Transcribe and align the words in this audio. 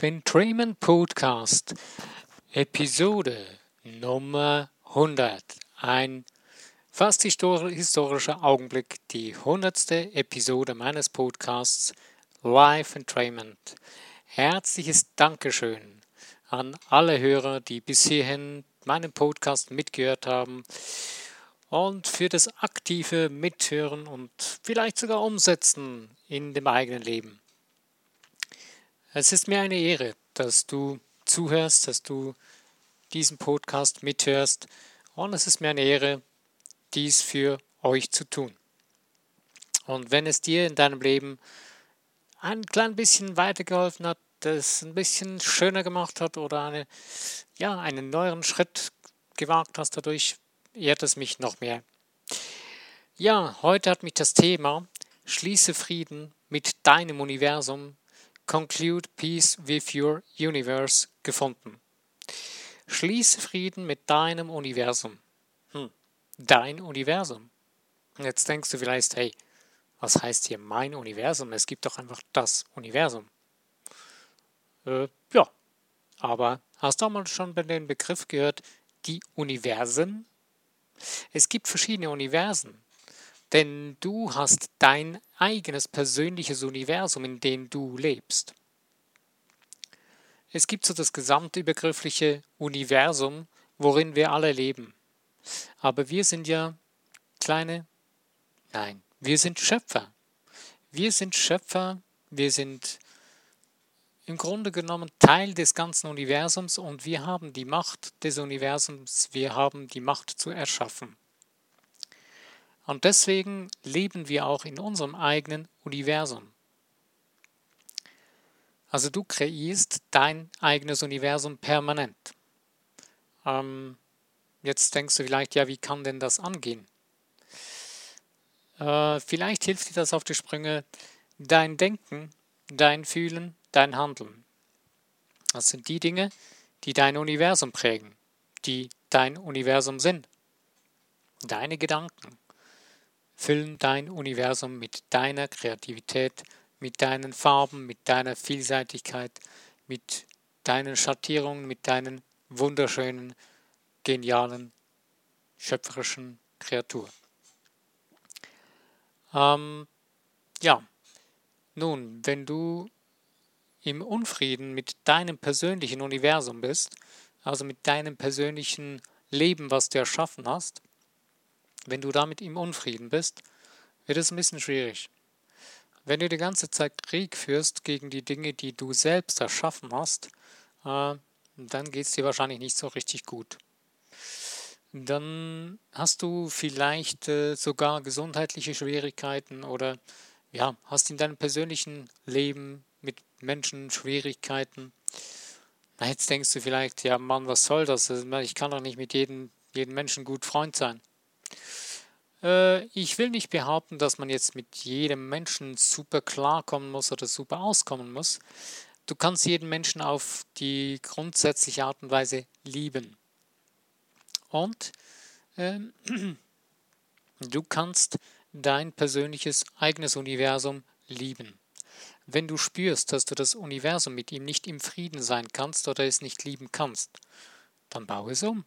Live 0.00 0.14
Entrainment 0.14 0.80
Podcast, 0.80 1.74
Episode 2.54 3.36
Nummer 3.84 4.70
100. 4.88 5.42
Ein 5.76 6.24
fast 6.90 7.22
historischer 7.22 8.42
Augenblick, 8.42 8.96
die 9.10 9.34
100. 9.34 9.90
Episode 10.14 10.74
meines 10.74 11.10
Podcasts 11.10 11.92
Live 12.42 12.96
Entrainment. 12.96 13.74
Herzliches 14.24 15.04
Dankeschön 15.16 16.00
an 16.48 16.78
alle 16.88 17.18
Hörer, 17.18 17.60
die 17.60 17.82
bis 17.82 18.08
hierhin 18.08 18.64
meinen 18.86 19.12
Podcast 19.12 19.70
mitgehört 19.70 20.26
haben 20.26 20.62
und 21.68 22.06
für 22.06 22.30
das 22.30 22.48
aktive 22.62 23.28
Mithören 23.28 24.06
und 24.06 24.30
vielleicht 24.62 24.98
sogar 24.98 25.22
Umsetzen 25.22 26.08
in 26.26 26.54
dem 26.54 26.66
eigenen 26.66 27.02
Leben. 27.02 27.39
Es 29.12 29.32
ist 29.32 29.48
mir 29.48 29.60
eine 29.60 29.74
Ehre, 29.74 30.14
dass 30.34 30.66
du 30.66 31.00
zuhörst, 31.24 31.88
dass 31.88 32.00
du 32.00 32.36
diesen 33.12 33.38
Podcast 33.38 34.04
mithörst 34.04 34.68
und 35.16 35.34
es 35.34 35.48
ist 35.48 35.60
mir 35.60 35.70
eine 35.70 35.80
Ehre, 35.80 36.22
dies 36.94 37.20
für 37.20 37.58
euch 37.82 38.12
zu 38.12 38.24
tun. 38.24 38.54
Und 39.86 40.12
wenn 40.12 40.28
es 40.28 40.40
dir 40.40 40.64
in 40.64 40.76
deinem 40.76 41.00
Leben 41.00 41.40
ein 42.38 42.64
klein 42.64 42.94
bisschen 42.94 43.36
weitergeholfen 43.36 44.06
hat, 44.06 44.18
das 44.38 44.82
ein 44.82 44.94
bisschen 44.94 45.40
schöner 45.40 45.82
gemacht 45.82 46.20
hat 46.20 46.36
oder 46.36 46.66
eine, 46.66 46.86
ja, 47.58 47.80
einen 47.80 48.10
neueren 48.10 48.44
Schritt 48.44 48.92
gewagt 49.36 49.76
hast 49.76 49.96
dadurch, 49.96 50.36
ehrt 50.72 51.02
es 51.02 51.16
mich 51.16 51.40
noch 51.40 51.58
mehr. 51.58 51.82
Ja, 53.16 53.58
heute 53.62 53.90
hat 53.90 54.04
mich 54.04 54.14
das 54.14 54.34
Thema 54.34 54.86
Schließe 55.24 55.74
Frieden 55.74 56.32
mit 56.48 56.76
deinem 56.84 57.20
Universum 57.20 57.96
Conclude 58.50 59.08
Peace 59.14 59.56
with 59.64 59.94
Your 59.94 60.24
Universe 60.36 61.06
gefunden. 61.22 61.80
Schließe 62.88 63.40
Frieden 63.40 63.86
mit 63.86 64.10
deinem 64.10 64.50
Universum. 64.50 65.20
Hm, 65.70 65.88
dein 66.36 66.80
Universum. 66.80 67.50
Jetzt 68.18 68.48
denkst 68.48 68.68
du 68.70 68.78
vielleicht, 68.78 69.14
hey, 69.14 69.30
was 70.00 70.20
heißt 70.20 70.48
hier 70.48 70.58
mein 70.58 70.96
Universum? 70.96 71.52
Es 71.52 71.64
gibt 71.64 71.86
doch 71.86 71.96
einfach 71.98 72.20
das 72.32 72.64
Universum. 72.74 73.28
Äh, 74.84 75.06
ja, 75.32 75.48
aber 76.18 76.60
hast 76.78 77.02
du 77.02 77.06
auch 77.06 77.10
mal 77.10 77.28
schon 77.28 77.54
den 77.54 77.86
Begriff 77.86 78.26
gehört, 78.26 78.62
die 79.06 79.20
Universen? 79.36 80.26
Es 81.32 81.48
gibt 81.48 81.68
verschiedene 81.68 82.10
Universen, 82.10 82.82
denn 83.52 83.96
du 84.00 84.34
hast 84.34 84.70
dein 84.78 85.20
eigenes 85.38 85.88
persönliches 85.88 86.62
Universum, 86.62 87.24
in 87.24 87.40
dem 87.40 87.70
du 87.70 87.96
lebst. 87.96 88.54
Es 90.52 90.66
gibt 90.66 90.84
so 90.84 90.94
das 90.94 91.12
gesamtübergriffliche 91.12 92.42
Universum, 92.58 93.46
worin 93.78 94.14
wir 94.14 94.32
alle 94.32 94.52
leben. 94.52 94.94
Aber 95.78 96.08
wir 96.10 96.24
sind 96.24 96.48
ja 96.48 96.74
kleine, 97.38 97.86
nein, 98.72 99.02
wir 99.20 99.38
sind 99.38 99.60
Schöpfer. 99.60 100.12
Wir 100.90 101.12
sind 101.12 101.36
Schöpfer, 101.36 102.02
wir 102.30 102.50
sind 102.50 102.98
im 104.26 104.36
Grunde 104.36 104.72
genommen 104.72 105.10
Teil 105.18 105.54
des 105.54 105.74
ganzen 105.74 106.08
Universums 106.08 106.78
und 106.78 107.04
wir 107.04 107.26
haben 107.26 107.52
die 107.52 107.64
Macht 107.64 108.12
des 108.24 108.38
Universums, 108.38 109.28
wir 109.32 109.54
haben 109.54 109.88
die 109.88 110.00
Macht 110.00 110.30
zu 110.30 110.50
erschaffen. 110.50 111.16
Und 112.90 113.04
deswegen 113.04 113.70
leben 113.84 114.28
wir 114.28 114.46
auch 114.46 114.64
in 114.64 114.80
unserem 114.80 115.14
eigenen 115.14 115.68
Universum. 115.84 116.52
Also 118.88 119.10
du 119.10 119.22
kreierst 119.22 120.02
dein 120.10 120.50
eigenes 120.58 121.04
Universum 121.04 121.56
permanent. 121.56 122.16
Ähm, 123.46 123.96
jetzt 124.64 124.92
denkst 124.96 125.14
du 125.14 125.22
vielleicht, 125.22 125.54
ja, 125.54 125.68
wie 125.68 125.76
kann 125.76 126.02
denn 126.02 126.18
das 126.18 126.40
angehen? 126.40 126.84
Äh, 128.80 129.20
vielleicht 129.20 129.66
hilft 129.66 129.88
dir 129.90 129.94
das 129.94 130.12
auf 130.12 130.24
die 130.24 130.34
Sprünge 130.34 130.84
dein 131.38 131.76
Denken, 131.76 132.30
dein 132.66 133.04
Fühlen, 133.04 133.54
dein 133.70 133.94
Handeln. 133.94 134.44
Das 135.52 135.68
sind 135.68 135.86
die 135.86 136.00
Dinge, 136.00 136.30
die 136.82 136.92
dein 136.92 137.16
Universum 137.16 137.70
prägen, 137.70 138.16
die 138.64 138.90
dein 139.10 139.36
Universum 139.36 140.00
sind. 140.00 140.28
Deine 141.42 141.78
Gedanken, 141.78 142.36
füllen 143.40 143.78
dein 143.78 144.10
Universum 144.10 144.78
mit 144.78 145.02
deiner 145.08 145.48
Kreativität, 145.48 146.42
mit 146.78 147.00
deinen 147.00 147.32
Farben, 147.32 147.86
mit 147.86 147.96
deiner 148.04 148.36
Vielseitigkeit, 148.36 149.32
mit 149.86 150.26
deinen 150.62 150.94
Schattierungen, 150.94 151.66
mit 151.66 151.88
deinen 151.88 152.20
wunderschönen, 152.50 153.34
genialen, 154.04 154.72
schöpferischen 155.56 156.38
Kreaturen. 156.58 157.10
Ähm, 159.32 159.88
ja, 160.60 160.82
nun, 161.74 162.20
wenn 162.26 162.44
du 162.44 162.90
im 163.82 164.02
Unfrieden 164.02 164.74
mit 164.74 164.98
deinem 165.04 165.38
persönlichen 165.38 166.02
Universum 166.02 166.60
bist, 166.60 166.94
also 167.42 167.64
mit 167.64 167.86
deinem 167.86 168.18
persönlichen 168.18 169.00
Leben, 169.30 169.70
was 169.70 169.88
du 169.88 169.98
erschaffen 169.98 170.46
hast, 170.46 170.82
wenn 171.86 172.00
du 172.00 172.12
damit 172.12 172.40
im 172.40 172.56
Unfrieden 172.56 173.08
bist, 173.08 173.42
wird 174.06 174.18
es 174.18 174.30
ein 174.30 174.36
bisschen 174.36 174.60
schwierig. 174.60 175.08
Wenn 176.04 176.20
du 176.20 176.28
die 176.28 176.36
ganze 176.36 176.70
Zeit 176.70 177.02
Krieg 177.02 177.36
führst 177.36 177.84
gegen 177.84 178.10
die 178.10 178.24
Dinge, 178.24 178.52
die 178.54 178.76
du 178.76 178.92
selbst 178.92 179.40
erschaffen 179.40 179.92
hast, 179.92 180.28
äh, 180.84 181.14
dann 181.56 181.90
geht 181.90 182.06
es 182.06 182.12
dir 182.12 182.24
wahrscheinlich 182.24 182.58
nicht 182.58 182.76
so 182.76 182.88
richtig 182.88 183.26
gut. 183.26 183.58
Dann 184.92 185.78
hast 185.92 186.22
du 186.22 186.48
vielleicht 186.48 187.28
äh, 187.28 187.54
sogar 187.54 188.00
gesundheitliche 188.00 188.74
Schwierigkeiten 188.74 189.62
oder 189.62 189.98
ja, 190.52 190.74
hast 190.84 191.10
in 191.10 191.16
deinem 191.16 191.36
persönlichen 191.36 192.08
Leben 192.26 192.84
mit 193.00 193.22
Menschen 193.40 193.90
Schwierigkeiten. 193.90 194.92
Jetzt 196.00 196.28
denkst 196.30 196.52
du 196.52 196.60
vielleicht, 196.60 197.04
ja 197.04 197.18
Mann, 197.18 197.46
was 197.46 197.64
soll 197.64 197.84
das? 197.84 198.10
Ich 198.10 198.54
kann 198.54 198.70
doch 198.70 198.80
nicht 198.80 198.96
mit 198.96 199.14
jedem, 199.14 199.50
jedem 199.74 199.94
Menschen 199.94 200.24
gut 200.24 200.44
Freund 200.44 200.74
sein. 200.74 201.00
Äh, 202.42 202.84
ich 202.86 203.18
will 203.18 203.30
nicht 203.30 203.50
behaupten, 203.50 203.98
dass 203.98 204.18
man 204.18 204.30
jetzt 204.30 204.54
mit 204.54 204.76
jedem 204.76 205.28
Menschen 205.28 205.76
super 205.76 206.20
klarkommen 206.20 206.90
muss 206.90 207.12
oder 207.12 207.26
super 207.26 207.60
auskommen 207.60 208.12
muss. 208.12 208.38
Du 209.06 209.14
kannst 209.14 209.46
jeden 209.46 209.68
Menschen 209.68 210.00
auf 210.00 210.46
die 210.58 211.00
grundsätzliche 211.02 211.84
Art 211.84 212.02
und 212.02 212.10
Weise 212.10 212.46
lieben. 212.64 213.16
Und 214.48 214.92
äh, 215.56 215.80
du 217.40 217.62
kannst 217.62 218.18
dein 218.52 218.92
persönliches 218.92 219.64
eigenes 219.76 220.16
Universum 220.16 220.84
lieben. 221.06 221.58
Wenn 222.26 222.46
du 222.46 222.56
spürst, 222.56 223.12
dass 223.12 223.24
du 223.24 223.34
das 223.34 223.54
Universum 223.54 224.14
mit 224.14 224.30
ihm 224.30 224.44
nicht 224.44 224.66
im 224.66 224.78
Frieden 224.78 225.22
sein 225.22 225.48
kannst 225.52 225.88
oder 225.88 226.04
es 226.04 226.20
nicht 226.20 226.44
lieben 226.44 226.70
kannst, 226.70 227.18
dann 227.88 228.06
baue 228.06 228.32
es 228.32 228.42
um. 228.42 228.64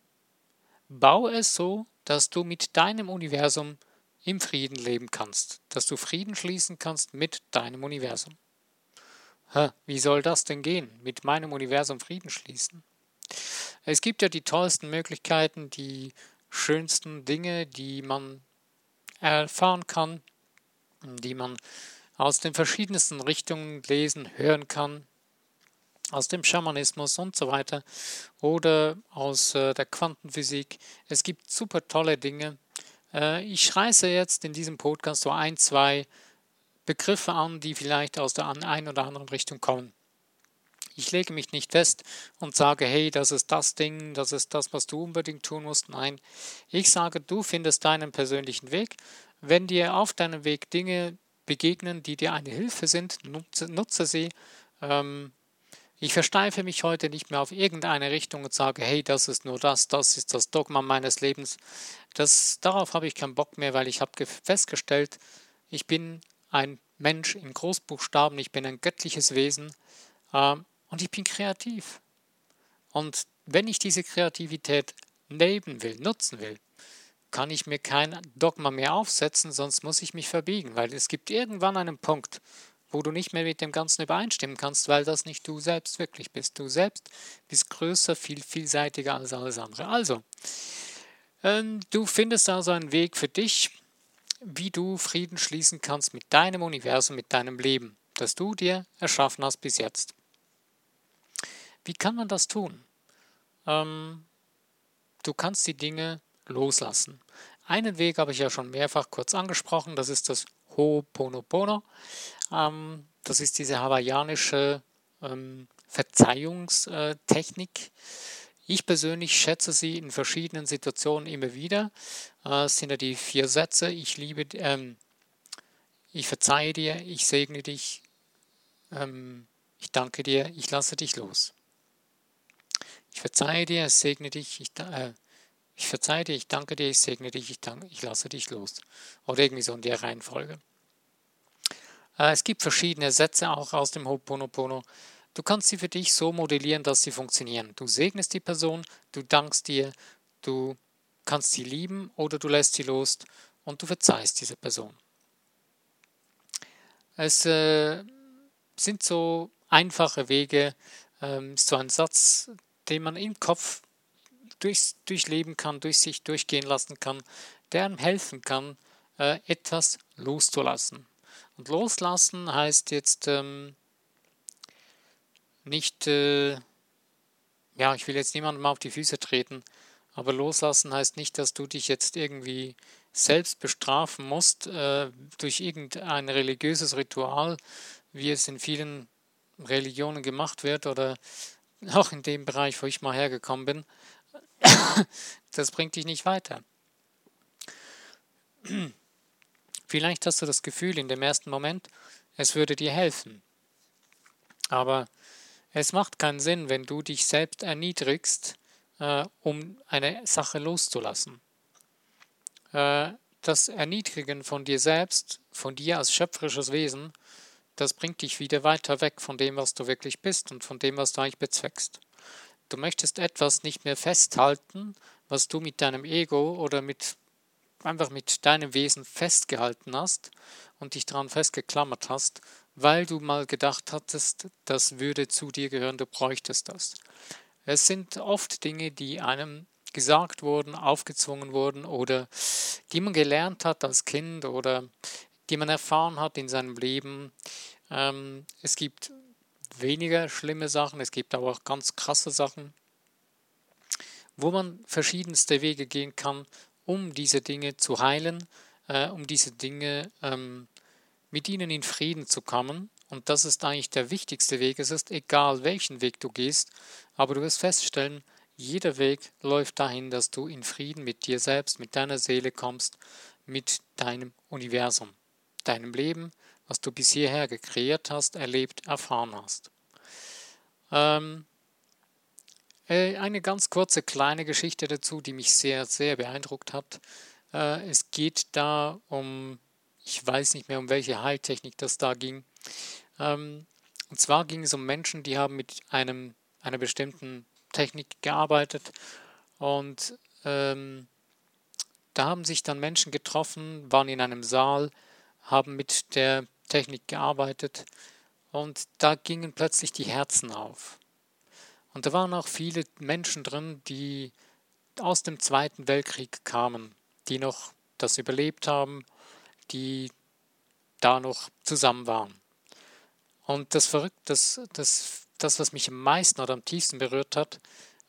Baue 0.90 1.32
es 1.32 1.56
so, 1.56 1.86
dass 2.06 2.30
du 2.30 2.44
mit 2.44 2.76
deinem 2.76 3.10
Universum 3.10 3.78
im 4.24 4.40
Frieden 4.40 4.76
leben 4.76 5.12
kannst, 5.12 5.62
dass 5.70 5.86
du 5.86 5.98
Frieden 5.98 6.36
schließen 6.36 6.80
kannst 6.80 7.14
mit 7.14 7.42
deinem 7.52 7.84
Universum. 7.84 8.38
Hä, 9.52 9.70
wie 9.86 10.00
soll 10.00 10.22
das 10.22 10.46
denn 10.46 10.62
gehen? 10.62 10.90
Mit 11.04 11.24
meinem 11.24 11.52
Universum 11.54 12.00
Frieden 12.00 12.30
schließen? 12.30 12.84
Es 13.86 14.02
gibt 14.02 14.22
ja 14.22 14.30
die 14.30 14.42
tollsten 14.42 14.90
Möglichkeiten, 14.90 15.70
die 15.70 16.14
schönsten 16.50 17.26
Dinge, 17.26 17.66
die 17.68 18.02
man 18.02 18.42
erfahren 19.20 19.86
kann, 19.88 20.22
die 21.04 21.34
man 21.34 21.58
aus 22.16 22.40
den 22.40 22.54
verschiedensten 22.54 23.22
Richtungen 23.22 23.82
lesen, 23.84 24.30
hören 24.38 24.68
kann, 24.68 25.08
aus 26.12 26.28
dem 26.28 26.44
Schamanismus 26.44 27.18
und 27.18 27.36
so 27.36 27.48
weiter 27.48 27.84
oder 28.42 28.98
aus 29.10 29.56
äh, 29.56 29.74
der 29.74 29.86
Quantenphysik. 29.86 30.78
Es 31.08 31.24
gibt 31.24 31.50
super 31.50 31.88
tolle 31.88 32.18
Dinge. 32.18 32.58
Äh, 33.14 33.44
ich 33.46 33.76
reiße 33.76 34.08
jetzt 34.08 34.46
in 34.46 34.54
diesem 34.54 34.78
Podcast 34.78 35.22
so 35.22 35.32
ein, 35.32 35.58
zwei 35.58 36.06
Begriffe 36.86 37.32
an, 37.32 37.60
die 37.60 37.76
vielleicht 37.76 38.20
aus 38.20 38.34
der 38.34 38.48
einen 38.48 38.88
oder 38.88 39.06
anderen 39.06 39.30
Richtung 39.30 39.62
kommen. 39.62 39.94
Ich 40.96 41.12
lege 41.12 41.34
mich 41.34 41.52
nicht 41.52 41.72
fest 41.72 42.04
und 42.40 42.56
sage, 42.56 42.86
hey, 42.86 43.10
das 43.10 43.32
ist 43.32 43.52
das 43.52 43.74
Ding, 43.74 44.14
das 44.14 44.32
ist 44.32 44.54
das, 44.54 44.74
was 44.74 44.86
du 44.86 45.04
unbedingt 45.04 45.44
tun 45.44 45.64
musst. 45.64 45.90
Nein, 45.90 46.20
ich 46.70 46.92
sage, 46.92 47.20
du 47.20 47.42
findest 47.42 47.84
deinen 47.86 48.12
persönlichen 48.12 48.72
Weg. 48.72 48.98
Wenn 49.42 49.66
dir 49.66 49.96
auf 49.96 50.14
deinem 50.14 50.44
Weg 50.44 50.70
Dinge 50.70 51.18
begegnen, 51.46 52.04
die 52.04 52.16
dir 52.16 52.34
eine 52.34 52.52
Hilfe 52.52 52.88
sind, 52.88 53.18
nutze, 53.26 53.66
nutze 53.66 54.06
sie. 54.06 54.30
Ähm, 54.82 55.32
ich 56.04 56.12
versteife 56.12 56.64
mich 56.64 56.84
heute 56.84 57.10
nicht 57.10 57.32
mehr 57.32 57.40
auf 57.40 57.54
irgendeine 57.54 58.12
Richtung 58.12 58.44
und 58.44 58.54
sage, 58.54 58.84
hey, 58.84 59.04
das 59.04 59.30
ist 59.30 59.46
nur 59.46 59.58
das, 59.58 59.88
das 59.88 60.18
ist 60.18 60.34
das 60.34 60.50
Dogma 60.50 60.82
meines 60.82 61.22
Lebens. 61.22 61.56
Das, 62.14 62.60
darauf 62.60 62.94
habe 62.94 63.08
ich 63.08 63.16
keinen 63.16 63.36
Bock 63.36 63.58
mehr, 63.58 63.74
weil 63.74 63.88
ich 63.88 64.02
habe 64.02 64.26
festgestellt, 64.26 65.18
ich 65.70 65.88
bin 65.88 66.20
ein 66.50 66.80
Mensch 66.98 67.36
in 67.36 67.54
Großbuchstaben, 67.54 68.38
ich 68.38 68.52
bin 68.52 68.66
ein 68.66 68.82
göttliches 68.82 69.34
Wesen 69.34 69.74
äh, 70.34 70.58
und 70.90 71.02
ich 71.02 71.10
bin 71.10 71.24
kreativ. 71.24 72.02
Und 72.92 73.24
wenn 73.46 73.70
ich 73.70 73.80
diese 73.80 74.04
Kreativität 74.04 74.94
leben 75.30 75.84
will, 75.84 75.96
nutzen 76.00 76.42
will, 76.42 76.58
kann 77.32 77.50
ich 77.50 77.66
mir 77.66 77.80
kein 77.80 78.20
Dogma 78.36 78.72
mehr 78.72 78.94
aufsetzen, 78.94 79.54
sonst 79.54 79.86
muss 79.86 80.02
ich 80.02 80.14
mich 80.14 80.28
verbiegen, 80.28 80.76
weil 80.76 80.94
es 80.94 81.08
gibt 81.08 81.30
irgendwann 81.30 81.78
einen 81.78 81.98
Punkt, 81.98 82.42
wo 82.94 83.02
du 83.02 83.12
nicht 83.12 83.34
mehr 83.34 83.44
mit 83.44 83.60
dem 83.60 83.72
Ganzen 83.72 84.04
übereinstimmen 84.04 84.56
kannst, 84.56 84.88
weil 84.88 85.04
das 85.04 85.26
nicht 85.26 85.48
du 85.48 85.60
selbst 85.60 86.00
wirklich 86.00 86.32
bist. 86.32 86.60
Du 86.60 86.68
selbst 86.68 87.10
bist 87.48 87.70
größer, 87.70 88.16
viel 88.16 88.42
vielseitiger 88.42 89.16
als 89.16 89.34
alles 89.34 89.58
andere. 89.58 89.88
Also, 89.88 90.24
ähm, 91.44 91.80
du 91.90 92.06
findest 92.06 92.48
also 92.50 92.72
einen 92.72 92.92
Weg 92.92 93.18
für 93.18 93.28
dich, 93.28 93.72
wie 94.40 94.70
du 94.70 94.98
Frieden 94.98 95.38
schließen 95.38 95.82
kannst 95.82 96.14
mit 96.14 96.26
deinem 96.30 96.62
Universum, 96.62 97.16
mit 97.16 97.34
deinem 97.34 97.58
Leben, 97.60 97.98
das 98.14 98.36
du 98.36 98.54
dir 98.54 98.86
erschaffen 99.00 99.44
hast 99.44 99.58
bis 99.58 99.78
jetzt. 99.78 100.14
Wie 101.86 101.94
kann 101.94 102.16
man 102.16 102.28
das 102.28 102.48
tun? 102.48 102.84
Ähm, 103.66 104.26
du 105.24 105.34
kannst 105.34 105.66
die 105.68 105.74
Dinge 105.74 106.22
loslassen. 106.46 107.20
Einen 107.66 107.98
Weg 107.98 108.18
habe 108.18 108.32
ich 108.32 108.40
ja 108.40 108.50
schon 108.50 108.70
mehrfach 108.70 109.10
kurz 109.10 109.34
angesprochen, 109.34 109.96
das 109.96 110.10
ist 110.10 110.30
das 110.30 110.46
Ho'oponopono. 110.76 111.84
Ähm, 112.52 113.08
das 113.24 113.40
ist 113.40 113.58
diese 113.60 113.80
hawaiianische 113.80 114.82
ähm, 115.22 115.68
Verzeihungstechnik. 115.88 117.92
Ich 118.66 118.86
persönlich 118.86 119.36
schätze 119.36 119.74
sie 119.74 119.98
in 119.98 120.12
verschiedenen 120.12 120.66
Situationen 120.66 121.28
immer 121.28 121.54
wieder. 121.54 121.92
Äh, 122.46 122.66
es 122.66 122.78
sind 122.78 122.90
ja 122.90 122.98
die 122.98 123.16
vier 123.16 123.48
Sätze. 123.48 123.90
Ich 123.90 124.18
liebe, 124.18 124.46
ähm, 124.58 124.98
ich 126.12 126.28
verzeihe 126.28 126.74
dir, 126.74 127.02
ich 127.02 127.26
segne 127.26 127.64
dich, 127.64 128.02
ähm, 128.92 129.48
ich 129.80 129.92
danke 129.92 130.24
dir, 130.24 130.52
ich 130.56 130.70
lasse 130.72 130.96
dich 130.96 131.16
los. 131.16 131.54
Ich 133.14 133.22
verzeihe 133.22 133.66
dir, 133.66 133.86
ich 133.86 133.94
segne 133.94 134.30
dich, 134.30 134.60
ich, 134.60 134.70
äh, 134.80 135.14
ich 135.76 135.88
verzeihe 135.88 136.24
dir, 136.24 136.36
ich 136.36 136.48
danke 136.48 136.76
dir, 136.76 136.90
ich 136.90 137.00
segne 137.00 137.32
dich, 137.32 137.50
ich, 137.50 137.60
danke, 137.60 137.88
ich 137.88 138.02
lasse 138.02 138.30
dich 138.30 138.50
los. 138.50 138.76
Oder 139.26 139.44
irgendwie 139.44 139.64
so 139.64 139.74
in 139.74 139.82
der 139.82 140.02
Reihenfolge. 140.02 140.60
Äh, 142.18 142.32
es 142.32 142.44
gibt 142.44 142.62
verschiedene 142.62 143.12
Sätze 143.12 143.50
auch 143.50 143.74
aus 143.74 143.92
dem 143.92 144.08
Ho'oponopono. 144.08 144.84
Du 145.34 145.42
kannst 145.42 145.68
sie 145.70 145.78
für 145.78 145.90
dich 145.90 146.14
so 146.14 146.32
modellieren, 146.32 146.84
dass 146.84 147.02
sie 147.02 147.12
funktionieren. 147.12 147.74
Du 147.76 147.88
segnest 147.88 148.34
die 148.34 148.40
Person, 148.40 148.86
du 149.12 149.24
dankst 149.24 149.68
dir, 149.68 149.92
du 150.42 150.78
kannst 151.26 151.54
sie 151.54 151.64
lieben 151.64 152.12
oder 152.16 152.38
du 152.38 152.48
lässt 152.48 152.76
sie 152.76 152.84
los 152.84 153.18
und 153.64 153.82
du 153.82 153.88
verzeihst 153.88 154.42
diese 154.42 154.56
Person. 154.56 154.96
Es 157.16 157.46
äh, 157.46 158.04
sind 158.76 159.02
so 159.02 159.50
einfache 159.70 160.30
Wege, 160.30 160.76
ähm, 161.22 161.58
so 161.58 161.78
ein 161.78 161.90
Satz, 161.90 162.52
den 162.90 163.04
man 163.04 163.16
im 163.16 163.40
Kopf 163.40 163.82
durch, 164.64 164.96
durchleben 165.06 165.58
kann, 165.58 165.80
durch 165.80 166.00
sich 166.00 166.24
durchgehen 166.24 166.64
lassen 166.64 167.00
kann, 167.00 167.22
der 167.72 167.86
einem 167.86 167.98
helfen 167.98 168.42
kann, 168.42 168.78
äh, 169.18 169.40
etwas 169.48 170.00
loszulassen. 170.16 171.06
Und 171.58 171.68
loslassen 171.68 172.54
heißt 172.54 172.92
jetzt 172.92 173.28
ähm, 173.28 173.76
nicht, 175.64 176.08
äh, 176.08 176.54
ja, 177.76 177.96
ich 177.96 178.08
will 178.08 178.16
jetzt 178.16 178.36
niemandem 178.36 178.66
auf 178.66 178.80
die 178.80 178.92
Füße 178.92 179.20
treten, 179.20 179.64
aber 180.14 180.34
loslassen 180.34 180.94
heißt 180.94 181.18
nicht, 181.18 181.38
dass 181.38 181.54
du 181.54 181.68
dich 181.68 181.88
jetzt 181.88 182.16
irgendwie 182.16 182.76
selbst 183.12 183.60
bestrafen 183.60 184.28
musst 184.28 184.68
äh, 184.68 185.12
durch 185.38 185.60
irgendein 185.60 186.30
religiöses 186.30 186.96
Ritual, 186.96 187.58
wie 188.12 188.32
es 188.32 188.48
in 188.48 188.60
vielen 188.60 189.08
Religionen 189.60 190.24
gemacht 190.24 190.64
wird 190.64 190.88
oder 190.88 191.16
auch 191.94 192.12
in 192.12 192.24
dem 192.24 192.46
Bereich, 192.46 192.82
wo 192.82 192.88
ich 192.88 193.02
mal 193.02 193.14
hergekommen 193.14 193.66
bin. 193.66 193.86
Das 195.52 195.72
bringt 195.72 195.96
dich 195.96 196.06
nicht 196.06 196.26
weiter. 196.26 196.64
Vielleicht 199.88 200.26
hast 200.26 200.42
du 200.42 200.46
das 200.46 200.64
Gefühl 200.64 200.98
in 200.98 201.08
dem 201.08 201.22
ersten 201.22 201.50
Moment, 201.50 201.88
es 202.36 202.56
würde 202.56 202.76
dir 202.76 202.92
helfen. 202.92 203.42
Aber 204.70 205.06
es 205.72 205.94
macht 205.94 206.20
keinen 206.20 206.40
Sinn, 206.40 206.70
wenn 206.70 206.84
du 206.84 207.02
dich 207.02 207.26
selbst 207.26 207.64
erniedrigst, 207.64 208.56
äh, 209.00 209.26
um 209.42 209.78
eine 209.88 210.26
Sache 210.26 210.60
loszulassen. 210.60 211.42
Äh, 212.72 213.12
das 213.42 213.68
Erniedrigen 213.68 214.44
von 214.44 214.66
dir 214.66 214.80
selbst, 214.80 215.40
von 215.52 215.76
dir 215.76 215.98
als 215.98 216.14
schöpferisches 216.14 216.72
Wesen, 216.72 217.12
das 217.76 217.94
bringt 217.94 218.22
dich 218.22 218.40
wieder 218.40 218.64
weiter 218.64 219.02
weg 219.02 219.20
von 219.20 219.38
dem, 219.38 219.56
was 219.56 219.74
du 219.74 219.88
wirklich 219.88 220.22
bist 220.22 220.52
und 220.52 220.64
von 220.64 220.80
dem, 220.80 220.98
was 220.98 221.12
du 221.12 221.22
eigentlich 221.22 221.40
bezweckst. 221.40 222.00
Du 222.74 222.80
möchtest 222.80 223.20
etwas 223.20 223.62
nicht 223.62 223.86
mehr 223.86 223.96
festhalten, 223.96 224.96
was 225.28 225.48
du 225.48 225.60
mit 225.60 225.80
deinem 225.80 226.06
Ego 226.06 226.56
oder 226.56 226.82
mit 226.82 227.18
einfach 227.84 228.10
mit 228.10 228.48
deinem 228.48 228.74
Wesen 228.74 229.06
festgehalten 229.06 229.96
hast 229.96 230.32
und 230.80 230.96
dich 230.96 231.06
daran 231.06 231.30
festgeklammert 231.30 232.10
hast, 232.10 232.42
weil 232.74 233.06
du 233.06 233.20
mal 233.20 233.46
gedacht 233.46 233.94
hattest, 233.94 234.48
das 234.66 234.98
würde 234.98 235.28
zu 235.28 235.52
dir 235.52 235.70
gehören, 235.70 236.00
du 236.00 236.08
bräuchtest 236.08 236.70
das. 236.70 236.96
Es 237.66 237.86
sind 237.86 238.18
oft 238.18 238.64
Dinge, 238.64 238.90
die 238.90 239.22
einem 239.22 239.68
gesagt 239.94 240.42
wurden, 240.42 240.74
aufgezwungen 240.74 241.54
wurden 241.54 241.86
oder 241.86 242.28
die 242.92 243.02
man 243.02 243.14
gelernt 243.14 243.66
hat 243.66 243.84
als 243.84 244.04
Kind 244.04 244.46
oder 244.46 244.84
die 245.52 245.58
man 245.58 245.70
erfahren 245.70 246.20
hat 246.20 246.40
in 246.40 246.50
seinem 246.50 246.76
Leben. 246.76 247.34
Ähm, 247.92 248.48
es 248.64 248.76
gibt 248.76 249.12
weniger 249.82 250.30
schlimme 250.30 250.70
Sachen, 250.70 251.00
es 251.02 251.12
gibt 251.12 251.34
aber 251.34 251.52
auch 251.52 251.64
ganz 251.64 251.96
krasse 251.96 252.32
Sachen, 252.32 252.74
wo 254.36 254.52
man 254.52 254.80
verschiedenste 254.86 255.62
Wege 255.62 255.86
gehen 255.86 256.16
kann, 256.16 256.46
um 256.86 257.14
diese 257.14 257.42
Dinge 257.42 257.78
zu 257.78 258.00
heilen, 258.00 258.48
äh, 258.88 259.10
um 259.10 259.28
diese 259.28 259.52
Dinge 259.52 260.12
ähm, 260.22 260.68
mit 261.32 261.50
ihnen 261.50 261.70
in 261.70 261.84
Frieden 261.84 262.28
zu 262.28 262.42
kommen. 262.42 262.90
Und 263.10 263.30
das 263.30 263.46
ist 263.46 263.64
eigentlich 263.64 263.90
der 263.90 264.10
wichtigste 264.10 264.60
Weg. 264.60 264.80
Es 264.80 264.92
ist 264.92 265.12
egal, 265.12 265.64
welchen 265.64 266.02
Weg 266.02 266.20
du 266.20 266.30
gehst, 266.30 266.72
aber 267.16 267.36
du 267.36 267.42
wirst 267.42 267.60
feststellen, 267.60 268.24
jeder 268.56 268.98
Weg 268.98 269.20
läuft 269.42 269.80
dahin, 269.80 270.12
dass 270.12 270.30
du 270.30 270.48
in 270.48 270.64
Frieden 270.64 271.04
mit 271.04 271.26
dir 271.26 271.40
selbst, 271.40 271.80
mit 271.80 271.96
deiner 271.96 272.20
Seele 272.20 272.52
kommst, 272.52 272.98
mit 273.46 273.80
deinem 273.96 274.34
Universum, 274.50 275.10
deinem 275.64 275.94
Leben, 275.94 276.32
was 276.68 276.82
du 276.82 276.92
bis 276.92 277.12
hierher 277.12 277.48
gekreiert 277.48 278.10
hast, 278.10 278.36
erlebt, 278.36 278.88
erfahren 278.88 279.36
hast. 279.36 279.72
Ähm, 280.92 281.46
äh, 282.88 283.18
eine 283.18 283.42
ganz 283.42 283.70
kurze 283.70 284.02
kleine 284.02 284.46
Geschichte 284.46 284.88
dazu, 284.88 285.22
die 285.22 285.34
mich 285.34 285.54
sehr, 285.56 285.86
sehr 285.86 286.16
beeindruckt 286.18 286.74
hat. 286.74 287.00
Äh, 287.54 287.90
es 287.90 288.12
geht 288.12 288.48
da 288.52 289.00
um, 289.10 289.60
ich 290.04 290.26
weiß 290.26 290.54
nicht 290.54 290.70
mehr, 290.70 290.80
um 290.80 290.90
welche 290.90 291.24
Heiltechnik 291.24 291.78
das 291.78 291.98
da 291.98 292.14
ging. 292.14 292.44
Ähm, 293.20 293.66
und 294.10 294.20
zwar 294.20 294.46
ging 294.46 294.64
es 294.64 294.74
um 294.74 294.86
Menschen, 294.86 295.24
die 295.24 295.38
haben 295.38 295.56
mit 295.56 295.82
einem, 295.90 296.36
einer 296.62 296.78
bestimmten 296.78 297.46
Technik 297.72 298.08
gearbeitet 298.22 298.92
und 299.58 300.18
ähm, 300.46 301.08
da 302.14 302.26
haben 302.26 302.46
sich 302.46 302.62
dann 302.62 302.80
Menschen 302.80 303.12
getroffen, 303.12 303.92
waren 303.92 304.08
in 304.08 304.22
einem 304.22 304.44
Saal, 304.44 304.92
haben 305.42 305.76
mit 305.76 306.16
der 306.16 306.46
Technik 306.74 307.08
gearbeitet 307.08 307.86
und 308.50 308.86
da 308.98 309.14
gingen 309.14 309.54
plötzlich 309.54 309.92
die 309.92 310.06
Herzen 310.06 310.52
auf. 310.52 310.98
Und 311.94 312.08
da 312.08 312.14
waren 312.14 312.34
auch 312.34 312.48
viele 312.48 312.84
Menschen 312.98 313.44
drin, 313.44 313.84
die 313.88 314.32
aus 315.00 315.22
dem 315.22 315.40
Zweiten 315.40 315.88
Weltkrieg 315.88 316.44
kamen, 316.46 316.96
die 317.28 317.38
noch 317.38 317.74
das 318.00 318.18
überlebt 318.18 318.68
haben, 318.68 319.06
die 319.70 320.12
da 321.00 321.20
noch 321.20 321.50
zusammen 321.62 322.08
waren. 322.08 322.34
Und 323.46 323.76
das 323.76 323.86
Verrückte, 323.86 324.22
das, 324.26 324.60
das, 324.74 325.28
das, 325.38 325.60
was 325.60 325.74
mich 325.74 325.90
am 325.90 326.02
meisten 326.02 326.42
oder 326.42 326.54
am 326.54 326.66
tiefsten 326.66 326.98
berührt 326.98 327.36
hat, 327.36 327.60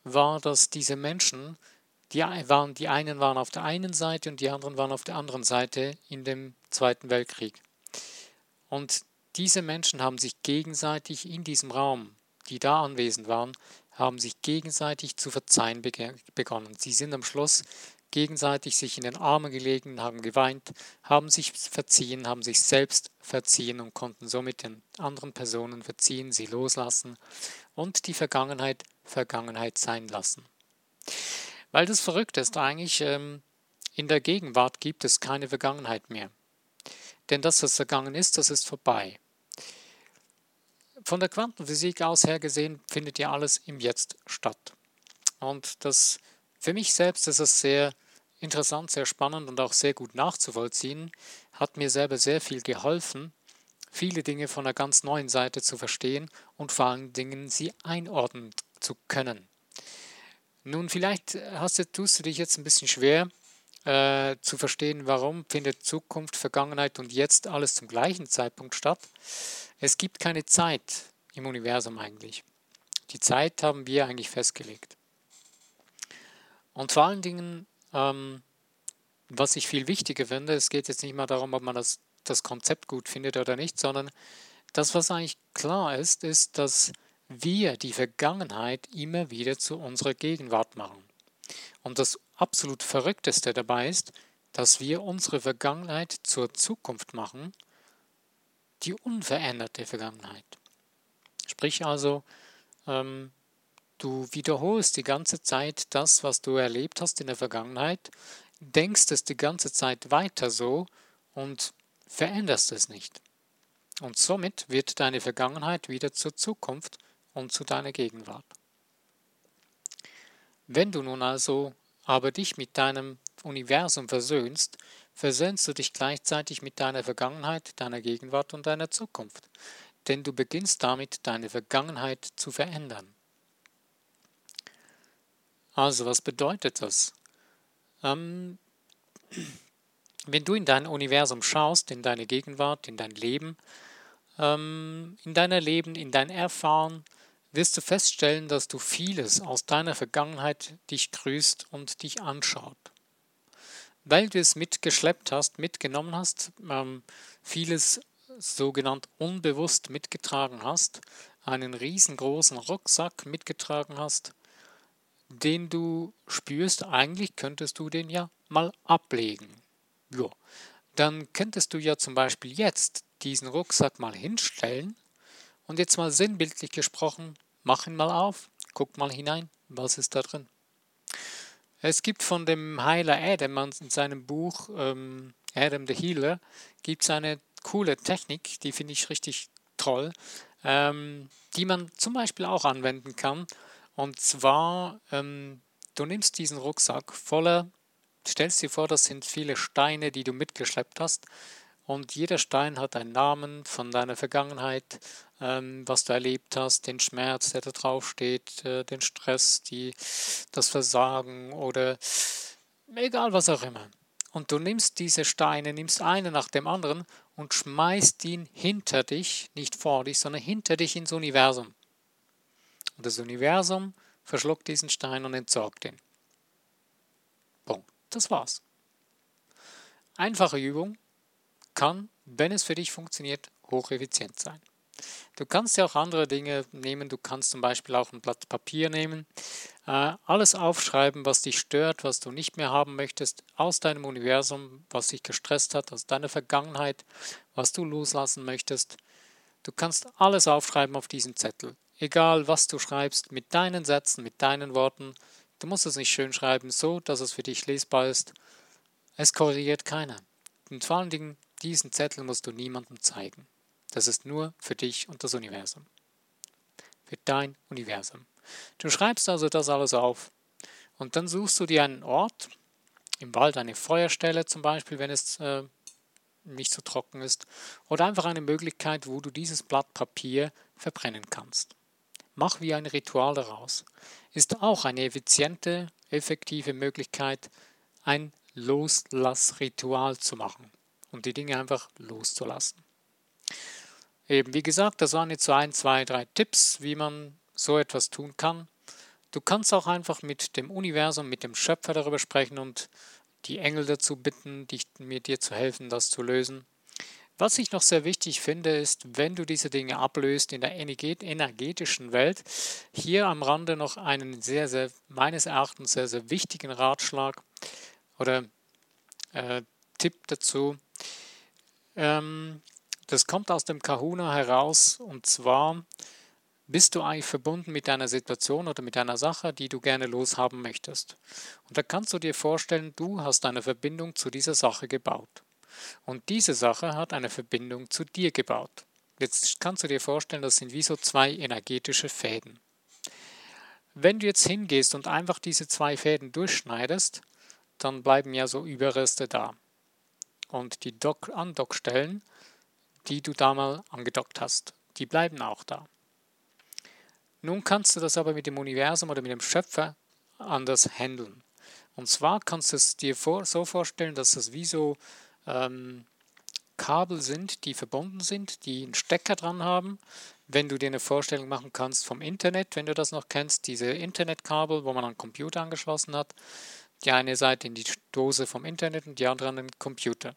war, 0.05 0.41
dass 0.41 0.71
diese 0.71 0.97
Menschen, 0.97 1.59
die, 2.13 2.21
waren, 2.21 2.73
die 2.73 2.89
einen 2.89 3.21
waren 3.21 3.37
auf 3.37 3.51
der 3.51 3.65
einen 3.65 3.93
Seite 3.93 4.31
und 4.31 4.41
die 4.41 4.49
anderen 4.49 4.79
waren 4.79 4.93
auf 4.93 5.05
der 5.05 5.17
anderen 5.17 5.45
Seite 5.45 5.99
in 6.09 6.25
dem 6.25 6.55
Zweiten 6.71 7.11
Weltkrieg. 7.11 7.63
Und 8.75 9.03
diese 9.37 9.63
Menschen 9.63 10.03
haben 10.03 10.19
sich 10.19 10.43
gegenseitig 10.43 11.29
in 11.31 11.45
diesem 11.45 11.71
Raum 11.71 12.17
die 12.49 12.59
da 12.59 12.83
anwesend 12.83 13.29
waren, 13.29 13.53
haben 13.93 14.19
sich 14.19 14.41
gegenseitig 14.43 15.17
zu 15.17 15.31
verzeihen 15.31 15.83
begonnen. 16.35 16.75
Sie 16.79 16.93
sind 16.93 17.15
am 17.15 17.23
Schluss 17.23 17.63
gegenseitig 18.11 18.77
sich 18.77 18.97
in 18.97 19.03
den 19.03 19.17
Armen 19.17 19.51
gelegen, 19.51 20.01
haben 20.01 20.23
geweint, 20.23 20.73
haben 21.03 21.31
sich 21.31 21.53
verziehen, 21.53 22.29
haben 22.29 22.43
sich 22.43 22.61
selbst 22.61 23.11
verziehen 23.19 23.81
und 23.81 23.93
konnten 23.93 24.29
somit 24.29 24.63
den 24.63 24.83
anderen 24.99 25.33
Personen 25.33 25.83
verziehen, 25.83 26.31
sie 26.31 26.47
loslassen 26.47 27.17
und 27.75 28.07
die 28.07 28.15
Vergangenheit 28.15 28.85
Vergangenheit 29.03 29.79
sein 29.79 30.07
lassen. 30.09 30.45
Weil 31.73 31.87
das 31.87 32.01
verrückt 32.01 32.37
ist 32.37 32.57
eigentlich, 32.57 33.01
ähm, 33.01 33.43
in 33.97 34.07
der 34.07 34.21
Gegenwart 34.21 34.81
gibt 34.81 35.05
es 35.05 35.21
keine 35.21 35.49
Vergangenheit 35.49 36.09
mehr. 36.09 36.31
Denn 37.31 37.43
das, 37.43 37.63
was 37.63 37.77
vergangen 37.77 38.15
ist, 38.15 38.39
das 38.39 38.51
ist 38.51 38.67
vorbei 38.67 39.19
von 41.05 41.21
der 41.21 41.29
Quantenphysik 41.29 42.03
aus 42.03 42.25
her 42.25 42.41
gesehen 42.41 42.81
findet 42.91 43.19
ja 43.19 43.31
alles 43.31 43.59
im 43.67 43.79
Jetzt 43.79 44.17
statt. 44.27 44.73
Und 45.39 45.85
das 45.85 46.19
für 46.59 46.73
mich 46.73 46.95
selbst 46.95 47.29
ist 47.29 47.41
es 47.41 47.61
sehr 47.61 47.93
interessant, 48.41 48.91
sehr 48.91 49.07
spannend 49.07 49.49
und 49.49 49.61
auch 49.61 49.73
sehr 49.73 49.95
gut 49.95 50.15
nachzuvollziehen, 50.15 51.11
hat 51.53 51.77
mir 51.77 51.91
selber 51.91 52.19
sehr 52.19 52.41
viel 52.41 52.63
geholfen, 52.63 53.33
viele 53.91 54.23
Dinge 54.23 54.49
von 54.49 54.67
einer 54.67 54.75
ganz 54.75 55.05
neuen 55.05 55.29
Seite 55.29 55.63
zu 55.63 55.77
verstehen 55.77 56.31
und 56.57 56.73
vor 56.73 56.87
allen 56.87 57.13
Dingen 57.13 57.49
sie 57.49 57.73
einordnen 57.83 58.51
zu 58.81 58.97
können. 59.09 59.47
Nun, 60.65 60.89
vielleicht 60.89 61.37
hast 61.53 61.79
du, 61.79 61.91
tust 61.91 62.19
du 62.19 62.23
dich 62.23 62.39
jetzt 62.39 62.57
ein 62.57 62.65
bisschen 62.65 62.89
schwer 62.89 63.29
äh, 63.85 64.37
zu 64.41 64.57
verstehen, 64.57 65.07
warum 65.07 65.45
findet 65.49 65.83
Zukunft, 65.83 66.37
Vergangenheit 66.37 66.99
und 66.99 67.13
Jetzt 67.13 67.47
alles 67.47 67.75
zum 67.75 67.89
gleichen 67.89 68.27
Zeitpunkt 68.27 68.75
statt. 68.75 68.99
Es 69.79 69.99
gibt 69.99 70.21
keine 70.21 70.45
Zeit 70.47 71.05
im 71.35 71.47
Universum 71.47 71.99
eigentlich. 71.99 72.45
Die 73.11 73.21
Zeit 73.21 73.63
haben 73.63 73.87
wir 73.87 74.07
eigentlich 74.07 74.31
festgelegt. 74.31 74.97
Und 76.73 76.93
vor 76.93 77.05
allen 77.05 77.23
Dingen, 77.23 77.67
ähm, 77.93 78.43
was 79.29 79.57
ich 79.57 79.69
viel 79.69 79.87
wichtiger 79.87 80.27
finde, 80.27 80.55
es 80.55 80.71
geht 80.71 80.89
jetzt 80.89 81.03
nicht 81.03 81.15
mal 81.15 81.27
darum, 81.27 81.55
ob 81.55 81.63
man 81.63 81.75
das, 81.75 82.01
das 82.25 82.43
Konzept 82.43 82.89
gut 82.89 83.09
findet 83.09 83.37
oder 83.37 83.57
nicht, 83.57 83.79
sondern 83.79 84.11
das, 84.73 84.95
was 84.95 85.11
eigentlich 85.11 85.39
klar 85.53 85.97
ist, 85.97 86.25
ist, 86.25 86.59
dass 86.59 86.93
wir 87.29 87.77
die 87.77 87.93
Vergangenheit 87.93 88.89
immer 88.95 89.31
wieder 89.31 89.59
zu 89.59 89.79
unserer 89.79 90.15
Gegenwart 90.15 90.77
machen. 90.77 91.03
Und 91.83 91.99
das 91.99 92.19
absolut 92.37 92.83
Verrückteste 92.83 93.53
dabei 93.53 93.89
ist, 93.89 94.13
dass 94.53 94.81
wir 94.81 95.03
unsere 95.03 95.41
Vergangenheit 95.41 96.13
zur 96.23 96.53
Zukunft 96.55 97.15
machen, 97.15 97.53
die 98.83 98.95
unveränderte 98.95 99.87
Vergangenheit. 99.87 100.45
Sprich 101.47 101.85
also, 101.85 102.23
ähm, 102.87 103.33
du 103.99 104.29
wiederholst 104.33 104.97
die 104.97 105.03
ganze 105.03 105.43
Zeit 105.43 105.87
das, 105.91 106.23
was 106.23 106.41
du 106.41 106.57
erlebt 106.57 107.01
hast 107.01 107.21
in 107.21 107.27
der 107.27 107.37
Vergangenheit, 107.37 108.11
denkst 108.61 109.11
es 109.11 109.25
die 109.25 109.37
ganze 109.37 109.73
Zeit 109.73 110.11
weiter 110.11 110.51
so 110.51 110.87
und 111.35 111.73
veränderst 112.07 112.73
es 112.73 112.89
nicht. 112.89 113.21
Und 114.01 114.17
somit 114.17 114.67
wird 114.69 115.01
deine 115.01 115.21
Vergangenheit 115.21 115.89
wieder 115.89 116.13
zur 116.13 116.37
Zukunft 116.37 116.99
und 117.33 117.53
zu 117.53 117.65
deiner 117.65 117.93
Gegenwart. 117.93 118.45
Wenn 120.67 120.93
du 120.93 121.03
nun 121.03 121.23
also 121.23 121.75
aber 122.05 122.33
dich 122.33 122.57
mit 122.57 122.77
deinem 122.77 123.19
Universum 123.43 124.09
versöhnst, 124.09 124.79
versöhnst 125.15 125.67
du 125.69 125.73
dich 125.73 125.93
gleichzeitig 125.93 126.63
mit 126.63 126.81
deiner 126.81 127.05
Vergangenheit, 127.05 127.79
deiner 127.81 128.01
Gegenwart 128.01 128.55
und 128.55 128.67
deiner 128.67 128.91
Zukunft, 128.91 129.49
denn 130.09 130.23
du 130.23 130.33
beginnst 130.33 130.83
damit 130.83 131.27
deine 131.27 131.49
Vergangenheit 131.49 132.27
zu 132.37 132.51
verändern. 132.51 133.15
Also, 135.73 136.07
was 136.07 136.21
bedeutet 136.21 136.83
das? 136.83 137.13
Ähm, 138.03 138.59
wenn 140.27 140.45
du 140.45 140.55
in 140.55 140.65
dein 140.65 140.87
Universum 140.87 141.43
schaust, 141.43 141.91
in 141.91 142.03
deine 142.03 142.27
Gegenwart, 142.27 142.87
in 142.87 142.97
dein 142.97 143.11
Leben, 143.11 143.57
ähm, 144.39 145.19
in 145.25 145.35
dein 145.35 145.51
Leben, 145.51 145.95
in 145.95 146.11
dein 146.11 146.31
Erfahren, 146.31 147.05
wirst 147.55 147.77
du 147.77 147.81
feststellen, 147.81 148.49
dass 148.49 148.67
du 148.69 148.79
vieles 148.79 149.41
aus 149.41 149.65
deiner 149.65 149.95
Vergangenheit 149.95 150.77
dich 150.91 151.13
grüßt 151.13 151.67
und 151.71 152.03
dich 152.03 152.21
anschaut. 152.21 152.77
Weil 154.05 154.29
du 154.29 154.39
es 154.39 154.57
mitgeschleppt 154.57 155.33
hast, 155.33 155.59
mitgenommen 155.59 156.15
hast, 156.17 156.53
ähm, 156.69 157.03
vieles 157.43 158.01
sogenannt 158.39 159.09
unbewusst 159.19 159.89
mitgetragen 159.89 160.63
hast, 160.63 161.01
einen 161.45 161.75
riesengroßen 161.75 162.57
Rucksack 162.57 163.25
mitgetragen 163.25 163.99
hast, 163.99 164.35
den 165.29 165.69
du 165.69 166.13
spürst, 166.27 166.85
eigentlich 166.85 167.37
könntest 167.37 167.79
du 167.79 167.89
den 167.89 168.11
ja 168.11 168.31
mal 168.49 168.73
ablegen. 168.83 169.63
Ja, 170.11 170.29
dann 170.97 171.33
könntest 171.33 171.73
du 171.73 171.79
ja 171.79 171.97
zum 171.97 172.15
Beispiel 172.15 172.53
jetzt 172.53 173.05
diesen 173.23 173.49
Rucksack 173.49 174.01
mal 174.01 174.15
hinstellen 174.15 174.97
und 175.67 175.79
jetzt 175.79 175.97
mal 175.97 176.11
sinnbildlich 176.11 176.71
gesprochen 176.71 177.37
Mach 177.65 177.87
ihn 177.87 177.97
mal 177.97 178.11
auf, 178.11 178.51
guck 178.75 178.99
mal 178.99 179.11
hinein, 179.11 179.49
was 179.69 179.97
ist 179.97 180.15
da 180.15 180.21
drin. 180.21 180.47
Es 181.81 182.03
gibt 182.03 182.23
von 182.23 182.45
dem 182.45 182.85
Heiler 182.85 183.19
Adam 183.19 183.71
in 183.81 183.91
seinem 183.91 184.27
Buch 184.27 184.69
ähm, 184.77 185.33
Adam 185.55 185.87
the 185.87 185.95
Healer 185.95 186.41
gibt 186.83 187.03
es 187.03 187.11
eine 187.11 187.41
coole 187.63 187.97
Technik, 187.97 188.61
die 188.61 188.73
finde 188.73 188.93
ich 188.93 189.09
richtig 189.09 189.49
toll, 189.79 190.13
ähm, 190.63 191.31
die 191.57 191.65
man 191.65 191.91
zum 191.97 192.13
Beispiel 192.13 192.45
auch 192.45 192.67
anwenden 192.67 193.17
kann. 193.17 193.47
Und 193.97 194.21
zwar, 194.21 195.01
ähm, 195.11 195.63
du 195.95 196.05
nimmst 196.05 196.37
diesen 196.37 196.59
Rucksack 196.59 197.15
voller, 197.15 197.71
stellst 198.29 198.61
dir 198.61 198.69
vor, 198.69 198.89
das 198.89 199.05
sind 199.05 199.25
viele 199.25 199.57
Steine, 199.57 200.13
die 200.13 200.25
du 200.25 200.35
mitgeschleppt 200.35 201.01
hast. 201.01 201.25
Und 201.87 202.15
jeder 202.15 202.39
Stein 202.39 202.79
hat 202.79 202.97
einen 202.97 203.13
Namen 203.13 203.65
von 203.65 203.91
deiner 203.91 204.17
Vergangenheit, 204.17 205.01
ähm, 205.41 205.87
was 205.87 206.05
du 206.05 206.15
erlebt 206.15 206.57
hast, 206.57 206.87
den 206.87 206.99
Schmerz, 206.99 207.51
der 207.51 207.61
da 207.61 207.73
drauf 207.73 208.09
steht, 208.09 208.65
äh, 208.65 208.85
den 208.85 209.03
Stress, 209.03 209.63
die, 209.63 209.95
das 210.53 210.69
Versagen 210.71 211.53
oder 211.53 211.99
egal 212.95 213.33
was 213.35 213.51
auch 213.51 213.63
immer. 213.63 213.89
Und 214.33 214.51
du 214.51 214.59
nimmst 214.59 214.99
diese 214.99 215.25
Steine, 215.25 215.75
nimmst 215.75 216.01
einen 216.01 216.33
nach 216.33 216.49
dem 216.49 216.67
anderen 216.67 217.05
und 217.37 217.55
schmeißt 217.55 218.25
ihn 218.25 218.49
hinter 218.53 219.05
dich, 219.05 219.51
nicht 219.55 219.77
vor 219.77 220.05
dich, 220.05 220.19
sondern 220.19 220.43
hinter 220.43 220.77
dich 220.77 220.97
ins 220.97 221.13
Universum. 221.13 221.75
Und 222.97 223.07
das 223.07 223.19
Universum 223.19 223.95
verschluckt 224.25 224.67
diesen 224.69 224.89
Stein 224.89 225.25
und 225.25 225.35
entsorgt 225.35 225.85
ihn. 225.85 225.97
Punkt. 227.65 227.89
Das 228.11 228.31
war's. 228.31 228.63
Einfache 230.17 230.59
Übung, 230.59 230.97
kann, 231.75 232.09
wenn 232.25 232.53
es 232.53 232.65
für 232.65 232.75
dich 232.75 232.93
funktioniert, 232.93 233.49
hocheffizient 233.71 234.39
sein. 234.39 234.61
Du 235.37 235.47
kannst 235.47 235.77
ja 235.77 235.85
auch 235.85 235.97
andere 235.97 236.29
Dinge 236.29 236.65
nehmen. 236.73 237.09
Du 237.09 237.19
kannst 237.19 237.51
zum 237.51 237.61
Beispiel 237.61 237.95
auch 237.97 238.13
ein 238.13 238.21
Blatt 238.21 238.49
Papier 238.49 238.89
nehmen, 238.91 239.27
äh, 239.87 240.13
alles 240.25 240.55
aufschreiben, 240.55 241.27
was 241.27 241.43
dich 241.43 241.59
stört, 241.59 242.05
was 242.05 242.21
du 242.21 242.31
nicht 242.31 242.57
mehr 242.57 242.71
haben 242.71 242.95
möchtest, 242.95 243.43
aus 243.57 243.81
deinem 243.81 244.05
Universum, 244.05 244.87
was 244.91 245.09
dich 245.09 245.23
gestresst 245.23 245.75
hat, 245.75 245.93
aus 245.93 246.07
deiner 246.07 246.29
Vergangenheit, 246.29 247.05
was 247.55 247.73
du 247.73 247.85
loslassen 247.85 248.45
möchtest. 248.45 248.97
Du 249.65 249.73
kannst 249.73 250.07
alles 250.17 250.47
aufschreiben 250.47 250.95
auf 250.95 251.09
diesen 251.09 251.37
Zettel. 251.37 251.77
Egal, 251.99 252.49
was 252.49 252.67
du 252.69 252.79
schreibst, 252.79 253.33
mit 253.33 253.55
deinen 253.55 253.85
Sätzen, 253.85 254.23
mit 254.23 254.41
deinen 254.43 254.75
Worten. 254.75 255.15
Du 255.59 255.67
musst 255.67 255.87
es 255.87 255.97
nicht 255.97 256.11
schön 256.11 256.33
schreiben, 256.33 256.71
so 256.71 257.01
dass 257.01 257.21
es 257.21 257.33
für 257.33 257.43
dich 257.43 257.67
lesbar 257.67 258.09
ist. 258.09 258.35
Es 259.17 259.33
korrigiert 259.33 259.85
keiner. 259.85 260.17
Und 260.71 260.85
vor 260.85 260.97
allen 260.97 261.11
Dingen 261.11 261.37
diesen 261.65 261.93
Zettel 261.93 262.25
musst 262.25 262.47
du 262.47 262.53
niemandem 262.53 263.01
zeigen. 263.01 263.47
Das 263.91 264.07
ist 264.07 264.27
nur 264.27 264.53
für 264.59 264.75
dich 264.75 265.09
und 265.09 265.25
das 265.25 265.35
Universum. 265.35 265.87
Für 267.05 267.17
dein 267.25 267.57
Universum. 267.71 268.27
Du 268.79 268.91
schreibst 268.91 269.29
also 269.29 269.49
das 269.49 269.69
alles 269.69 269.95
auf. 269.95 270.31
Und 270.99 271.17
dann 271.17 271.27
suchst 271.27 271.59
du 271.59 271.67
dir 271.67 271.85
einen 271.85 272.03
Ort, 272.03 272.51
im 273.19 273.35
Wald 273.35 273.57
eine 273.57 273.75
Feuerstelle 273.75 274.45
zum 274.45 274.63
Beispiel, 274.63 274.99
wenn 274.99 275.11
es 275.11 275.41
äh, 275.41 275.63
nicht 276.45 276.73
so 276.73 276.83
trocken 276.83 277.23
ist, 277.23 277.47
oder 277.89 278.05
einfach 278.05 278.27
eine 278.27 278.43
Möglichkeit, 278.43 279.07
wo 279.07 279.21
du 279.21 279.31
dieses 279.31 279.63
Blatt 279.63 279.93
Papier 279.95 280.53
verbrennen 280.77 281.25
kannst. 281.31 281.75
Mach 282.35 282.61
wie 282.61 282.75
ein 282.75 282.87
Ritual 282.87 283.35
daraus. 283.35 283.85
Ist 284.33 284.61
auch 284.61 284.85
eine 284.85 285.05
effiziente, 285.05 285.87
effektive 286.11 286.75
Möglichkeit, 286.75 287.51
ein 288.03 288.33
Loslassritual 288.55 290.19
zu 290.19 290.37
machen 290.37 290.71
und 291.15 291.25
die 291.25 291.33
Dinge 291.33 291.59
einfach 291.59 291.89
loszulassen. 291.99 292.83
Eben, 294.29 294.55
wie 294.55 294.63
gesagt, 294.63 295.01
das 295.01 295.13
waren 295.13 295.31
jetzt 295.31 295.45
so 295.45 295.53
ein, 295.53 295.73
zwei, 295.73 296.05
drei 296.05 296.27
Tipps, 296.35 296.81
wie 296.81 296.95
man 296.95 297.39
so 297.55 297.79
etwas 297.79 298.11
tun 298.11 298.37
kann. 298.37 298.69
Du 299.31 299.41
kannst 299.41 299.75
auch 299.75 299.87
einfach 299.87 300.23
mit 300.23 300.57
dem 300.57 300.71
Universum, 300.71 301.29
mit 301.29 301.43
dem 301.43 301.55
Schöpfer 301.55 301.93
darüber 301.93 302.19
sprechen 302.19 302.59
und 302.59 302.89
die 303.47 303.59
Engel 303.59 303.85
dazu 303.85 304.17
bitten, 304.17 304.67
dich, 304.67 304.83
mir 304.99 305.21
dir 305.21 305.41
zu 305.41 305.55
helfen, 305.55 305.89
das 305.89 306.09
zu 306.09 306.23
lösen. 306.23 306.65
Was 307.37 307.59
ich 307.59 307.73
noch 307.73 307.83
sehr 307.83 308.05
wichtig 308.05 308.41
finde, 308.41 308.77
ist, 308.77 309.19
wenn 309.19 309.35
du 309.35 309.45
diese 309.45 309.69
Dinge 309.69 309.99
ablöst 309.99 310.53
in 310.53 310.61
der 310.61 310.77
energetischen 310.77 312.13
Welt, 312.13 312.45
hier 312.93 313.27
am 313.27 313.43
Rande 313.43 313.77
noch 313.77 313.97
einen 313.97 314.41
sehr, 314.41 314.69
sehr, 314.69 314.91
meines 315.09 315.47
Erachtens 315.47 315.93
sehr, 315.93 316.07
sehr 316.07 316.31
wichtigen 316.31 316.71
Ratschlag 316.71 317.43
oder 318.21 318.45
äh, 319.33 319.63
Tipp 319.99 320.27
dazu. 320.27 320.77
Ähm, 321.97 322.63
das 323.07 323.27
kommt 323.27 323.51
aus 323.51 323.65
dem 323.65 323.81
Kahuna 323.81 324.35
heraus 324.35 324.99
und 325.01 325.27
zwar 325.27 325.85
bist 326.67 326.95
du 326.95 327.03
eigentlich 327.03 327.27
verbunden 327.27 327.73
mit 327.73 327.89
einer 327.89 328.09
Situation 328.09 328.69
oder 328.69 328.83
mit 328.83 328.97
einer 328.97 329.19
Sache, 329.19 329.53
die 329.53 329.69
du 329.69 329.81
gerne 329.81 330.07
loshaben 330.07 330.63
möchtest. 330.63 331.17
Und 331.69 331.77
da 331.77 331.83
kannst 331.83 332.13
du 332.13 332.19
dir 332.19 332.35
vorstellen, 332.35 332.95
du 332.97 333.21
hast 333.21 333.45
eine 333.45 333.63
Verbindung 333.63 334.15
zu 334.15 334.31
dieser 334.31 334.55
Sache 334.55 334.89
gebaut. 334.89 335.43
Und 336.07 336.29
diese 336.29 336.55
Sache 336.55 336.95
hat 336.95 337.13
eine 337.13 337.29
Verbindung 337.29 337.91
zu 337.91 338.05
dir 338.05 338.31
gebaut. 338.31 338.87
Jetzt 339.19 339.61
kannst 339.61 339.83
du 339.83 339.89
dir 339.89 340.01
vorstellen, 340.01 340.43
das 340.43 340.57
sind 340.57 340.73
wie 340.73 340.83
so 340.83 340.97
zwei 340.97 341.33
energetische 341.33 342.09
Fäden. 342.09 342.59
Wenn 343.95 344.19
du 344.19 344.27
jetzt 344.27 344.47
hingehst 344.47 344.95
und 344.95 345.07
einfach 345.07 345.39
diese 345.39 345.69
zwei 345.69 345.97
Fäden 345.97 346.33
durchschneidest, 346.33 347.21
dann 347.79 348.03
bleiben 348.03 348.35
ja 348.35 348.49
so 348.49 348.65
Überreste 348.65 349.29
da. 349.29 349.55
Und 350.55 350.85
die 350.85 350.97
Dock 350.97 351.31
Andockstellen, 351.35 352.23
die 353.09 353.23
du 353.23 353.33
da 353.33 353.55
mal 353.55 353.83
angedockt 353.91 354.41
hast, 354.41 354.73
die 354.99 355.05
bleiben 355.05 355.43
auch 355.43 355.65
da. 355.65 355.85
Nun 357.43 357.65
kannst 357.65 357.97
du 357.97 358.01
das 358.01 358.17
aber 358.17 358.35
mit 358.35 358.47
dem 358.47 358.57
Universum 358.57 359.11
oder 359.11 359.21
mit 359.21 359.33
dem 359.33 359.41
Schöpfer 359.41 359.97
anders 360.39 360.89
handeln. 360.97 361.43
Und 361.97 362.09
zwar 362.09 362.39
kannst 362.39 362.71
du 362.71 362.77
es 362.77 362.97
dir 362.97 363.17
vor, 363.17 363.45
so 363.47 363.65
vorstellen, 363.65 364.15
dass 364.15 364.37
es 364.37 364.53
wie 364.53 364.65
so 364.65 364.97
ähm, 365.45 366.07
Kabel 366.77 367.21
sind, 367.21 367.65
die 367.65 367.75
verbunden 367.75 368.21
sind, 368.21 368.65
die 368.65 368.85
einen 368.85 368.95
Stecker 368.95 369.35
dran 369.35 369.61
haben. 369.65 369.99
Wenn 370.47 370.69
du 370.69 370.79
dir 370.79 370.87
eine 370.87 371.01
Vorstellung 371.01 371.49
machen 371.49 371.73
kannst 371.73 372.07
vom 372.07 372.21
Internet, 372.21 372.77
wenn 372.77 372.87
du 372.87 372.95
das 372.95 373.11
noch 373.11 373.29
kennst, 373.29 373.67
diese 373.67 373.87
Internetkabel, 373.87 374.85
wo 374.85 374.93
man 374.93 375.05
einen 375.05 375.19
Computer 375.19 375.63
angeschlossen 375.63 376.15
hat, 376.15 376.33
die 377.03 377.11
eine 377.11 377.35
Seite 377.35 377.67
in 377.67 377.75
die 377.75 377.87
Dose 378.13 378.47
vom 378.47 378.65
Internet 378.65 379.09
und 379.09 379.19
die 379.19 379.27
andere 379.27 379.49
an 379.49 379.57
den 379.57 379.71
Computer. 379.81 380.37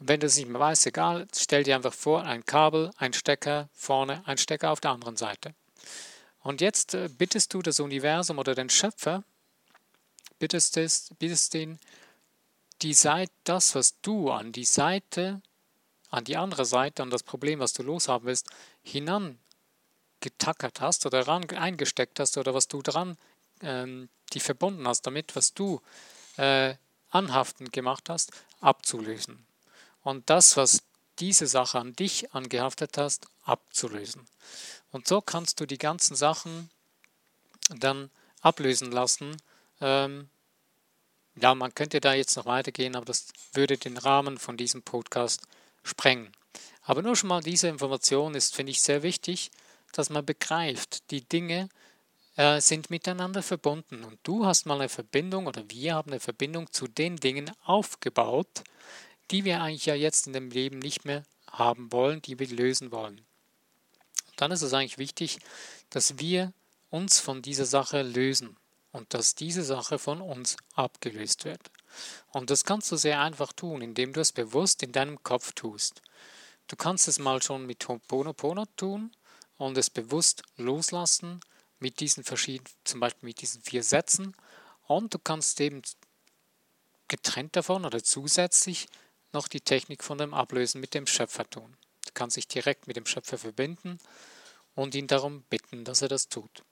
Wenn 0.00 0.20
du 0.20 0.26
es 0.26 0.36
nicht 0.36 0.48
mehr 0.48 0.60
weißt, 0.60 0.86
egal, 0.86 1.26
stell 1.34 1.62
dir 1.62 1.76
einfach 1.76 1.92
vor, 1.92 2.24
ein 2.24 2.44
Kabel, 2.44 2.90
ein 2.96 3.12
Stecker 3.12 3.68
vorne, 3.72 4.26
ein 4.26 4.38
Stecker 4.38 4.70
auf 4.70 4.80
der 4.80 4.90
anderen 4.90 5.16
Seite. 5.16 5.54
Und 6.40 6.60
jetzt 6.60 6.94
äh, 6.94 7.08
bittest 7.08 7.54
du 7.54 7.62
das 7.62 7.80
Universum 7.80 8.38
oder 8.38 8.54
den 8.54 8.70
Schöpfer, 8.70 9.24
bittest, 10.38 10.76
es, 10.76 11.10
bittest 11.18 11.54
den, 11.54 11.78
die 12.82 12.94
Seite, 12.94 13.32
das, 13.44 13.74
was 13.74 14.00
du 14.00 14.30
an 14.30 14.52
die 14.52 14.64
Seite, 14.64 15.40
an 16.10 16.24
die 16.24 16.36
andere 16.36 16.64
Seite, 16.64 17.02
an 17.02 17.10
das 17.10 17.22
Problem, 17.22 17.60
was 17.60 17.72
du 17.72 17.82
loshaben 17.82 18.26
willst, 18.26 18.48
hinan 18.82 19.38
getackert 20.20 20.80
hast 20.80 21.06
oder 21.06 21.26
ran 21.26 21.48
eingesteckt 21.50 22.18
hast 22.18 22.36
oder 22.36 22.54
was 22.54 22.68
du 22.68 22.82
dran 22.82 23.16
ähm, 23.60 24.08
die 24.32 24.40
verbunden 24.40 24.86
hast 24.86 25.02
damit, 25.06 25.36
was 25.36 25.54
du 25.54 25.80
äh, 26.36 26.74
anhaftend 27.10 27.72
gemacht 27.72 28.08
hast, 28.08 28.32
abzulösen. 28.60 29.46
Und 30.04 30.30
das, 30.30 30.56
was 30.56 30.82
diese 31.18 31.46
Sache 31.46 31.78
an 31.80 31.94
dich 31.94 32.32
angehaftet 32.32 32.98
hast, 32.98 33.26
abzulösen. 33.44 34.26
Und 34.92 35.08
so 35.08 35.20
kannst 35.20 35.58
du 35.60 35.66
die 35.66 35.78
ganzen 35.78 36.14
Sachen 36.14 36.70
dann 37.70 38.10
ablösen 38.40 38.92
lassen. 38.92 39.36
Ähm, 39.80 40.28
ja, 41.36 41.54
man 41.54 41.74
könnte 41.74 42.00
da 42.00 42.14
jetzt 42.14 42.36
noch 42.36 42.46
weitergehen, 42.46 42.94
aber 42.94 43.06
das 43.06 43.28
würde 43.52 43.76
den 43.76 43.96
Rahmen 43.96 44.38
von 44.38 44.56
diesem 44.56 44.82
Podcast 44.82 45.42
sprengen. 45.82 46.30
Aber 46.82 47.02
nur 47.02 47.16
schon 47.16 47.28
mal 47.28 47.42
diese 47.42 47.68
Information 47.68 48.34
ist, 48.34 48.54
finde 48.54 48.70
ich, 48.70 48.82
sehr 48.82 49.02
wichtig, 49.02 49.50
dass 49.92 50.10
man 50.10 50.24
begreift, 50.24 51.10
die 51.10 51.22
Dinge 51.22 51.68
äh, 52.36 52.60
sind 52.60 52.90
miteinander 52.90 53.42
verbunden. 53.42 54.04
Und 54.04 54.18
du 54.22 54.44
hast 54.44 54.66
mal 54.66 54.74
eine 54.74 54.88
Verbindung 54.88 55.46
oder 55.46 55.62
wir 55.68 55.94
haben 55.94 56.10
eine 56.10 56.20
Verbindung 56.20 56.70
zu 56.72 56.86
den 56.86 57.16
Dingen 57.16 57.50
aufgebaut, 57.64 58.64
die 59.30 59.44
wir 59.44 59.62
eigentlich 59.62 59.86
ja 59.86 59.94
jetzt 59.94 60.26
in 60.26 60.32
dem 60.32 60.50
Leben 60.50 60.78
nicht 60.78 61.04
mehr 61.04 61.24
haben 61.50 61.92
wollen, 61.92 62.20
die 62.22 62.38
wir 62.38 62.48
lösen 62.48 62.92
wollen. 62.92 63.24
Dann 64.36 64.50
ist 64.50 64.62
es 64.62 64.74
eigentlich 64.74 64.98
wichtig, 64.98 65.38
dass 65.90 66.18
wir 66.18 66.52
uns 66.90 67.20
von 67.20 67.42
dieser 67.42 67.66
Sache 67.66 68.02
lösen 68.02 68.56
und 68.92 69.14
dass 69.14 69.34
diese 69.34 69.62
Sache 69.62 69.98
von 69.98 70.20
uns 70.20 70.56
abgelöst 70.74 71.44
wird. 71.44 71.60
Und 72.32 72.50
das 72.50 72.64
kannst 72.64 72.90
du 72.90 72.96
sehr 72.96 73.20
einfach 73.20 73.52
tun, 73.52 73.82
indem 73.82 74.12
du 74.12 74.20
es 74.20 74.32
bewusst 74.32 74.82
in 74.82 74.92
deinem 74.92 75.22
Kopf 75.22 75.52
tust. 75.52 76.02
Du 76.66 76.76
kannst 76.76 77.08
es 77.08 77.18
mal 77.18 77.42
schon 77.42 77.66
mit 77.66 77.84
Ho'oponopono 77.84 78.66
tun 78.76 79.12
und 79.56 79.76
es 79.78 79.90
bewusst 79.90 80.42
loslassen 80.56 81.40
mit 81.78 82.00
diesen 82.00 82.24
verschiedenen, 82.24 82.70
zum 82.84 83.00
Beispiel 83.00 83.28
mit 83.28 83.40
diesen 83.40 83.62
vier 83.62 83.82
Sätzen. 83.82 84.34
Und 84.86 85.14
du 85.14 85.18
kannst 85.18 85.60
eben 85.60 85.82
getrennt 87.08 87.56
davon 87.56 87.84
oder 87.84 88.02
zusätzlich 88.02 88.86
noch 89.34 89.48
die 89.48 89.60
Technik 89.60 90.02
von 90.02 90.18
dem 90.18 90.32
Ablösen 90.32 90.80
mit 90.80 90.94
dem 90.94 91.06
Schöpfer 91.06 91.48
tun. 91.48 91.76
Du 92.06 92.12
kannst 92.14 92.36
dich 92.36 92.48
direkt 92.48 92.86
mit 92.86 92.96
dem 92.96 93.06
Schöpfer 93.06 93.38
verbinden 93.38 93.98
und 94.74 94.94
ihn 94.94 95.06
darum 95.06 95.42
bitten, 95.50 95.84
dass 95.84 96.02
er 96.02 96.08
das 96.08 96.28
tut. 96.28 96.62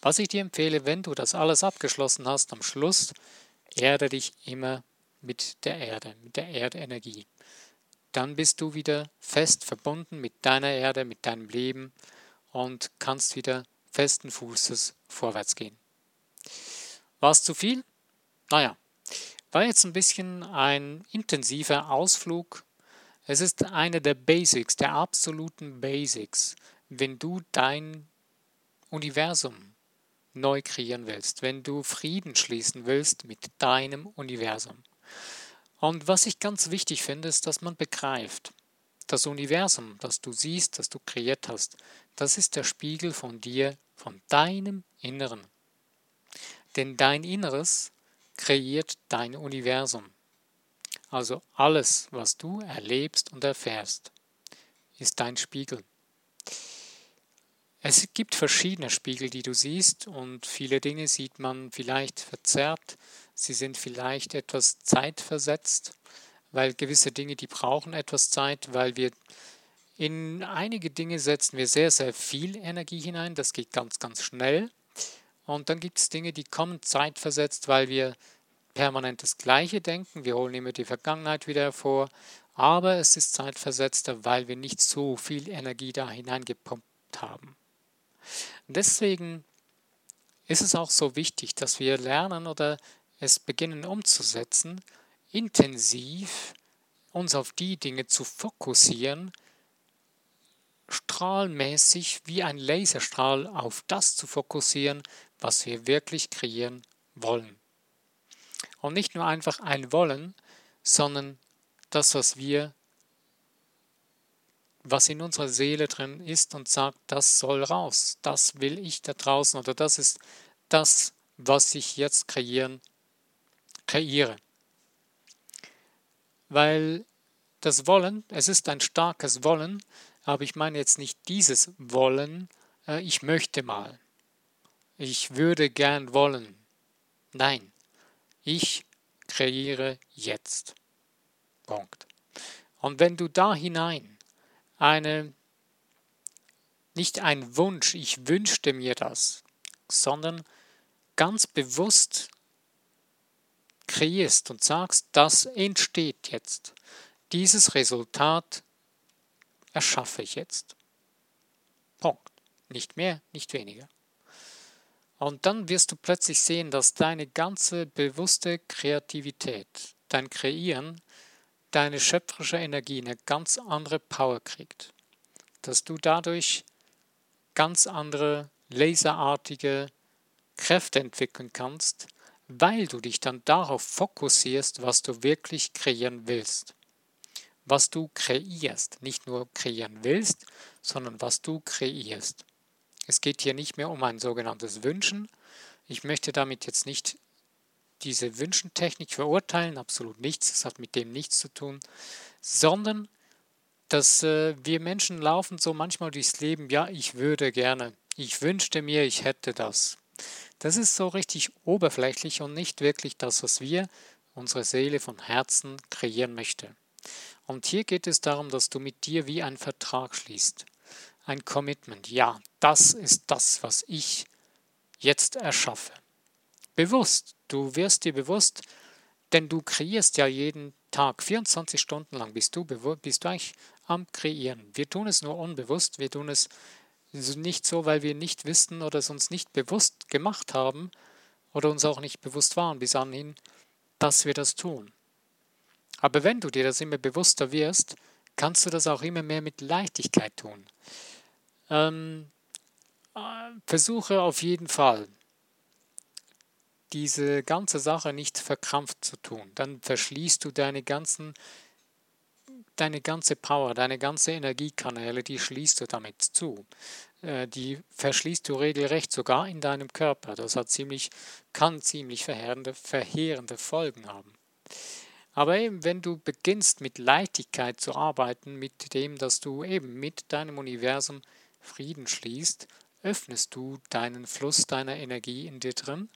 Was 0.00 0.18
ich 0.18 0.28
dir 0.28 0.40
empfehle, 0.40 0.86
wenn 0.86 1.02
du 1.02 1.14
das 1.14 1.34
alles 1.34 1.62
abgeschlossen 1.62 2.26
hast, 2.26 2.52
am 2.52 2.62
Schluss 2.62 3.12
erde 3.74 4.08
dich 4.08 4.32
immer 4.46 4.82
mit 5.20 5.64
der 5.64 5.76
Erde, 5.76 6.16
mit 6.22 6.36
der 6.36 6.48
Erdenergie. 6.48 7.26
Dann 8.12 8.36
bist 8.36 8.60
du 8.60 8.74
wieder 8.74 9.10
fest 9.20 9.64
verbunden 9.64 10.18
mit 10.18 10.32
deiner 10.42 10.70
Erde, 10.70 11.04
mit 11.04 11.26
deinem 11.26 11.48
Leben 11.48 11.92
und 12.50 12.90
kannst 12.98 13.36
wieder 13.36 13.64
festen 13.92 14.30
Fußes 14.30 14.94
vorwärts 15.08 15.54
gehen. 15.54 15.76
War 17.20 17.32
es 17.32 17.42
zu 17.42 17.54
viel? 17.54 17.84
Naja, 18.50 18.76
war 19.52 19.64
jetzt 19.64 19.84
ein 19.84 19.92
bisschen 19.92 20.42
ein 20.42 21.04
intensiver 21.10 21.90
Ausflug. 21.90 22.64
Es 23.26 23.40
ist 23.40 23.64
eine 23.64 24.00
der 24.00 24.14
Basics, 24.14 24.76
der 24.76 24.92
absoluten 24.92 25.80
Basics, 25.80 26.56
wenn 26.88 27.18
du 27.18 27.40
dein 27.52 28.08
Universum 28.90 29.74
neu 30.32 30.62
kreieren 30.62 31.06
willst, 31.06 31.42
wenn 31.42 31.62
du 31.62 31.82
Frieden 31.82 32.36
schließen 32.36 32.86
willst 32.86 33.24
mit 33.24 33.38
deinem 33.58 34.06
Universum. 34.06 34.82
Und 35.78 36.08
was 36.08 36.26
ich 36.26 36.38
ganz 36.38 36.70
wichtig 36.70 37.02
finde, 37.02 37.28
ist, 37.28 37.46
dass 37.46 37.62
man 37.62 37.76
begreift, 37.76 38.52
das 39.06 39.26
Universum, 39.26 39.96
das 40.00 40.20
du 40.20 40.32
siehst, 40.32 40.78
das 40.78 40.88
du 40.88 41.00
kreiert 41.04 41.48
hast, 41.48 41.76
das 42.16 42.38
ist 42.38 42.54
der 42.54 42.64
Spiegel 42.64 43.12
von 43.12 43.40
dir, 43.40 43.76
von 43.96 44.20
deinem 44.28 44.84
Inneren. 45.00 45.40
Denn 46.76 46.96
dein 46.96 47.24
Inneres 47.24 47.90
kreiert 48.40 48.94
dein 49.08 49.36
Universum. 49.36 50.10
Also 51.10 51.42
alles, 51.52 52.08
was 52.10 52.38
du 52.38 52.60
erlebst 52.60 53.32
und 53.32 53.44
erfährst, 53.44 54.12
ist 54.98 55.20
dein 55.20 55.36
Spiegel. 55.36 55.84
Es 57.82 58.08
gibt 58.14 58.34
verschiedene 58.34 58.90
Spiegel, 58.90 59.28
die 59.28 59.42
du 59.42 59.54
siehst 59.54 60.06
und 60.06 60.46
viele 60.46 60.80
Dinge 60.80 61.06
sieht 61.06 61.38
man 61.38 61.70
vielleicht 61.70 62.20
verzerrt, 62.20 62.98
sie 63.34 63.54
sind 63.54 63.76
vielleicht 63.76 64.34
etwas 64.34 64.78
zeitversetzt, 64.80 65.92
weil 66.50 66.74
gewisse 66.74 67.12
Dinge, 67.12 67.36
die 67.36 67.46
brauchen 67.46 67.92
etwas 67.92 68.30
Zeit, 68.30 68.72
weil 68.72 68.96
wir 68.96 69.10
in 69.96 70.42
einige 70.42 70.90
Dinge 70.90 71.18
setzen 71.18 71.58
wir 71.58 71.66
sehr, 71.66 71.90
sehr 71.90 72.14
viel 72.14 72.56
Energie 72.56 73.00
hinein, 73.00 73.34
das 73.34 73.52
geht 73.52 73.72
ganz, 73.72 73.98
ganz 73.98 74.22
schnell. 74.22 74.70
Und 75.54 75.68
dann 75.68 75.80
gibt 75.80 75.98
es 75.98 76.08
Dinge, 76.08 76.32
die 76.32 76.44
kommen 76.44 76.80
zeitversetzt, 76.80 77.66
weil 77.66 77.88
wir 77.88 78.14
permanent 78.74 79.22
das 79.22 79.36
Gleiche 79.36 79.80
denken, 79.80 80.24
wir 80.24 80.36
holen 80.36 80.54
immer 80.54 80.72
die 80.72 80.84
Vergangenheit 80.84 81.48
wieder 81.48 81.62
hervor, 81.62 82.08
aber 82.54 82.96
es 82.96 83.16
ist 83.16 83.32
zeitversetzter, 83.32 84.24
weil 84.24 84.46
wir 84.46 84.54
nicht 84.54 84.80
so 84.80 85.16
viel 85.16 85.48
Energie 85.48 85.92
da 85.92 86.08
hineingepumpt 86.08 86.84
haben. 87.16 87.56
Deswegen 88.68 89.44
ist 90.46 90.60
es 90.60 90.76
auch 90.76 90.90
so 90.90 91.16
wichtig, 91.16 91.56
dass 91.56 91.80
wir 91.80 91.98
lernen 91.98 92.46
oder 92.46 92.76
es 93.18 93.40
beginnen 93.40 93.84
umzusetzen, 93.84 94.80
intensiv 95.32 96.54
uns 97.12 97.34
auf 97.34 97.52
die 97.52 97.76
Dinge 97.76 98.06
zu 98.06 98.22
fokussieren, 98.22 99.32
strahlmäßig 100.88 102.20
wie 102.24 102.42
ein 102.42 102.58
Laserstrahl 102.58 103.46
auf 103.48 103.82
das 103.88 104.16
zu 104.16 104.26
fokussieren, 104.26 105.02
was 105.40 105.66
wir 105.66 105.86
wirklich 105.86 106.30
kreieren 106.30 106.82
wollen. 107.14 107.58
Und 108.80 108.94
nicht 108.94 109.14
nur 109.14 109.26
einfach 109.26 109.60
ein 109.60 109.92
Wollen, 109.92 110.34
sondern 110.82 111.38
das, 111.90 112.14
was 112.14 112.36
wir 112.36 112.74
was 114.82 115.08
in 115.08 115.20
unserer 115.20 115.48
Seele 115.48 115.88
drin 115.88 116.20
ist 116.20 116.54
und 116.54 116.68
sagt, 116.68 116.98
das 117.06 117.38
soll 117.38 117.62
raus, 117.62 118.18
das 118.22 118.60
will 118.60 118.78
ich 118.78 119.02
da 119.02 119.12
draußen 119.12 119.58
oder 119.58 119.74
das 119.74 119.98
ist 119.98 120.18
das, 120.68 121.12
was 121.36 121.74
ich 121.74 121.96
jetzt 121.96 122.28
kreieren, 122.28 122.80
kreiere. 123.86 124.36
Weil 126.48 127.04
das 127.60 127.86
Wollen, 127.86 128.24
es 128.28 128.48
ist 128.48 128.68
ein 128.68 128.80
starkes 128.80 129.44
Wollen, 129.44 129.82
aber 130.24 130.44
ich 130.44 130.56
meine 130.56 130.78
jetzt 130.78 130.98
nicht 130.98 131.18
dieses 131.28 131.72
Wollen, 131.76 132.48
äh, 132.86 133.00
ich 133.02 133.22
möchte 133.22 133.62
mal, 133.62 133.98
ich 135.00 135.34
würde 135.34 135.70
gern 135.70 136.12
wollen. 136.12 136.54
Nein, 137.32 137.72
ich 138.42 138.84
kreiere 139.28 139.98
jetzt. 140.10 140.74
Punkt. 141.64 142.06
Und 142.76 143.00
wenn 143.00 143.16
du 143.16 143.28
da 143.28 143.54
hinein 143.54 144.18
eine, 144.76 145.32
nicht 146.94 147.20
ein 147.20 147.56
Wunsch, 147.56 147.94
ich 147.94 148.28
wünschte 148.28 148.74
mir 148.74 148.94
das, 148.94 149.42
sondern 149.90 150.44
ganz 151.16 151.46
bewusst 151.46 152.28
kreierst 153.86 154.50
und 154.50 154.62
sagst, 154.62 155.08
das 155.12 155.46
entsteht 155.46 156.30
jetzt. 156.30 156.74
Dieses 157.32 157.74
Resultat 157.74 158.62
erschaffe 159.72 160.20
ich 160.20 160.34
jetzt. 160.34 160.76
Punkt. 161.98 162.30
Nicht 162.68 162.98
mehr, 162.98 163.22
nicht 163.32 163.54
weniger. 163.54 163.88
Und 165.20 165.44
dann 165.44 165.68
wirst 165.68 165.92
du 165.92 165.96
plötzlich 165.96 166.40
sehen, 166.40 166.70
dass 166.70 166.94
deine 166.94 167.26
ganze 167.26 167.84
bewusste 167.84 168.58
Kreativität, 168.58 169.66
dein 170.08 170.30
Kreieren, 170.30 170.98
deine 171.72 172.00
schöpferische 172.00 172.56
Energie 172.56 173.02
eine 173.02 173.16
ganz 173.26 173.58
andere 173.58 173.98
Power 173.98 174.40
kriegt. 174.40 174.94
Dass 175.60 175.84
du 175.84 175.98
dadurch 175.98 176.64
ganz 177.54 177.86
andere 177.86 178.48
laserartige 178.70 179.88
Kräfte 180.56 181.00
entwickeln 181.00 181.52
kannst, 181.52 182.06
weil 182.48 182.86
du 182.86 182.98
dich 182.98 183.20
dann 183.20 183.42
darauf 183.44 183.82
fokussierst, 183.82 184.80
was 184.80 185.02
du 185.02 185.22
wirklich 185.22 185.74
kreieren 185.74 186.26
willst. 186.28 186.74
Was 187.66 187.90
du 187.90 188.10
kreierst, 188.14 189.02
nicht 189.02 189.26
nur 189.26 189.52
kreieren 189.52 189.98
willst, 190.02 190.46
sondern 190.80 191.20
was 191.20 191.42
du 191.42 191.60
kreierst. 191.60 192.46
Es 193.10 193.20
geht 193.20 193.42
hier 193.42 193.54
nicht 193.54 193.76
mehr 193.76 193.90
um 193.90 194.04
ein 194.04 194.20
sogenanntes 194.20 194.84
Wünschen. 194.84 195.28
Ich 195.88 196.04
möchte 196.04 196.30
damit 196.30 196.64
jetzt 196.64 196.86
nicht 196.86 197.18
diese 198.02 198.38
Wünschentechnik 198.38 199.10
verurteilen, 199.10 199.78
absolut 199.78 200.20
nichts, 200.20 200.52
das 200.52 200.64
hat 200.64 200.78
mit 200.78 200.94
dem 200.94 201.10
nichts 201.10 201.40
zu 201.40 201.52
tun, 201.52 201.80
sondern 202.40 203.08
dass 203.88 204.22
äh, 204.22 204.54
wir 204.62 204.78
Menschen 204.78 205.20
laufen 205.20 205.58
so 205.58 205.74
manchmal 205.74 206.12
durchs 206.12 206.38
Leben, 206.38 206.70
ja, 206.70 206.86
ich 206.86 207.16
würde 207.16 207.50
gerne, 207.50 207.94
ich 208.14 208.42
wünschte 208.42 208.80
mir, 208.80 209.02
ich 209.02 209.24
hätte 209.24 209.54
das. 209.54 209.98
Das 210.60 210.76
ist 210.76 210.94
so 210.94 211.08
richtig 211.08 211.50
oberflächlich 211.64 212.42
und 212.42 212.54
nicht 212.54 212.80
wirklich 212.80 213.16
das, 213.16 213.42
was 213.42 213.60
wir, 213.60 213.88
unsere 214.34 214.62
Seele 214.62 215.00
von 215.00 215.18
Herzen 215.18 215.78
kreieren 215.90 216.36
möchte. 216.36 216.76
Und 217.48 217.66
hier 217.66 217.82
geht 217.82 218.06
es 218.06 218.20
darum, 218.20 218.50
dass 218.50 218.70
du 218.70 218.78
mit 218.78 219.04
dir 219.04 219.26
wie 219.26 219.42
einen 219.42 219.56
Vertrag 219.56 220.14
schließt 220.14 220.64
ein 221.30 221.44
Commitment. 221.44 222.10
Ja, 222.10 222.40
das 222.58 222.92
ist 222.92 223.22
das, 223.28 223.62
was 223.62 223.84
ich 223.86 224.24
jetzt 224.98 225.36
erschaffe. 225.36 225.92
Bewusst, 226.74 227.36
du 227.46 227.76
wirst 227.76 228.04
dir 228.04 228.12
bewusst, 228.12 228.62
denn 229.32 229.48
du 229.48 229.62
kreierst 229.62 230.16
ja 230.18 230.26
jeden 230.26 230.74
Tag, 230.90 231.22
24 231.22 231.80
Stunden 231.80 232.16
lang 232.16 232.32
bist 232.32 232.56
du, 232.56 232.64
bist 232.64 233.24
du 233.24 233.28
eigentlich 233.28 233.54
am 233.84 234.06
Kreieren. 234.10 234.70
Wir 234.74 234.90
tun 234.90 235.06
es 235.06 235.22
nur 235.22 235.38
unbewusst, 235.38 236.00
wir 236.00 236.10
tun 236.10 236.28
es 236.28 236.48
nicht 237.12 237.64
so, 237.64 237.84
weil 237.84 238.02
wir 238.02 238.14
nicht 238.14 238.44
wissen 238.44 238.82
oder 238.82 238.98
es 238.98 239.08
uns 239.08 239.30
nicht 239.30 239.52
bewusst 239.52 240.08
gemacht 240.08 240.52
haben 240.52 240.90
oder 241.52 241.70
uns 241.70 241.84
auch 241.84 242.00
nicht 242.00 242.20
bewusst 242.20 242.56
waren 242.56 242.80
bis 242.80 242.96
anhin, 242.96 243.36
dass 244.00 244.24
wir 244.24 244.34
das 244.34 244.56
tun. 244.56 244.92
Aber 246.00 246.24
wenn 246.24 246.40
du 246.40 246.50
dir 246.50 246.64
das 246.64 246.80
immer 246.80 246.98
bewusster 246.98 247.52
wirst, 247.52 247.94
kannst 248.34 248.66
du 248.66 248.70
das 248.70 248.88
auch 248.88 249.02
immer 249.02 249.22
mehr 249.22 249.42
mit 249.42 249.60
Leichtigkeit 249.60 250.36
tun. 250.36 250.66
Ähm, 251.70 252.30
äh, 253.14 253.20
versuche 253.66 254.20
auf 254.20 254.42
jeden 254.42 254.68
Fall, 254.68 255.08
diese 256.92 257.42
ganze 257.42 257.78
Sache 257.78 258.12
nicht 258.12 258.38
verkrampft 258.38 259.04
zu 259.04 259.16
tun. 259.16 259.52
Dann 259.54 259.80
verschließt 259.80 260.44
du 260.44 260.50
deine 260.50 260.82
ganzen, 260.82 261.34
deine 262.76 263.00
ganze 263.00 263.36
Power, 263.36 263.74
deine 263.74 263.98
ganze 263.98 264.32
Energiekanäle, 264.32 265.22
die 265.22 265.38
schließt 265.38 265.80
du 265.80 265.86
damit 265.86 266.20
zu. 266.20 266.66
Äh, 267.22 267.46
die 267.46 267.78
verschließt 267.90 268.48
du 268.48 268.54
regelrecht 268.54 269.12
sogar 269.12 269.48
in 269.48 269.60
deinem 269.60 269.88
Körper. 269.88 270.34
Das 270.34 270.56
hat 270.56 270.68
ziemlich, 270.68 271.10
kann 271.52 271.80
ziemlich 271.80 272.24
verheerende, 272.24 272.74
verheerende 272.74 273.56
Folgen 273.56 274.06
haben. 274.08 274.32
Aber 275.32 275.58
eben, 275.58 275.84
wenn 275.84 276.02
du 276.02 276.18
beginnst 276.18 276.80
mit 276.80 276.98
Leichtigkeit 276.98 277.80
zu 277.80 277.94
arbeiten, 277.94 278.56
mit 278.56 278.94
dem, 278.94 279.16
dass 279.16 279.38
du 279.38 279.62
eben 279.62 279.94
mit 279.94 280.32
deinem 280.32 280.58
Universum 280.58 281.22
Frieden 281.60 282.06
schließt, 282.06 282.66
öffnest 283.02 283.54
du 283.54 283.78
deinen 283.90 284.26
Fluss 284.26 284.66
deiner 284.66 284.96
Energie 284.96 285.46
in 285.46 285.60
dir 285.60 285.72
drin 285.72 286.08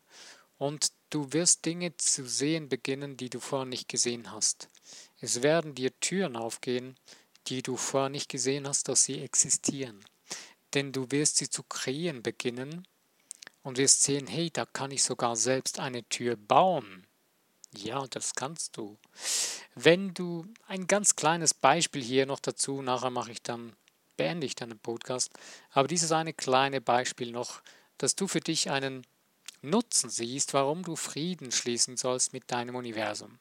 und 0.59 0.93
du 1.11 1.33
wirst 1.33 1.65
Dinge 1.65 1.97
zu 1.97 2.27
sehen 2.27 2.69
beginnen, 2.69 3.17
die 3.17 3.31
du 3.31 3.41
vorher 3.41 3.67
nicht 3.67 3.89
gesehen 3.89 4.33
hast. 4.33 4.69
Es 5.21 5.43
werden 5.43 5.75
dir 5.75 5.99
Türen 6.01 6.37
aufgehen, 6.37 6.97
die 7.47 7.63
du 7.63 7.77
vorher 7.77 8.11
nicht 8.11 8.29
gesehen 8.29 8.67
hast, 8.67 8.89
dass 8.89 9.05
sie 9.05 9.21
existieren. 9.21 10.05
Denn 10.75 10.93
du 10.93 11.11
wirst 11.11 11.37
sie 11.37 11.49
zu 11.49 11.63
kreieren 11.63 12.23
beginnen 12.23 12.87
und 13.63 13.79
wirst 13.79 14.03
sehen, 14.03 14.27
hey, 14.27 14.51
da 14.51 14.67
kann 14.67 14.91
ich 14.91 15.03
sogar 15.03 15.37
selbst 15.37 15.79
eine 15.79 16.05
Tür 16.09 16.37
bauen. 16.37 17.07
Ja, 17.77 18.07
das 18.07 18.35
kannst 18.35 18.77
du. 18.77 18.99
Wenn 19.75 20.15
du 20.15 20.47
ein 20.67 20.87
ganz 20.87 21.17
kleines 21.17 21.55
Beispiel 21.55 22.03
hier 22.03 22.27
noch 22.27 22.41
dazu, 22.41 22.83
nachher 22.83 23.11
mache 23.11 23.33
ich 23.33 23.43
dann 23.43 23.75
beende 24.17 24.47
ich 24.47 24.55
dann 24.55 24.79
Podcast. 24.79 25.31
Aber 25.71 25.89
dieses 25.89 26.13
eine 26.13 26.33
kleine 26.33 26.81
Beispiel 26.81 27.31
noch, 27.33 27.63
dass 27.99 28.17
du 28.17 28.27
für 28.27 28.41
dich 28.41 28.71
einen 28.71 29.07
Nutzen 29.63 30.11
siehst, 30.11 30.53
warum 30.55 30.83
du 30.83 30.97
Frieden 30.97 31.51
schließen 31.51 31.97
sollst 31.97 32.33
mit 32.33 32.51
deinem 32.51 32.75
Universum. 32.75 33.39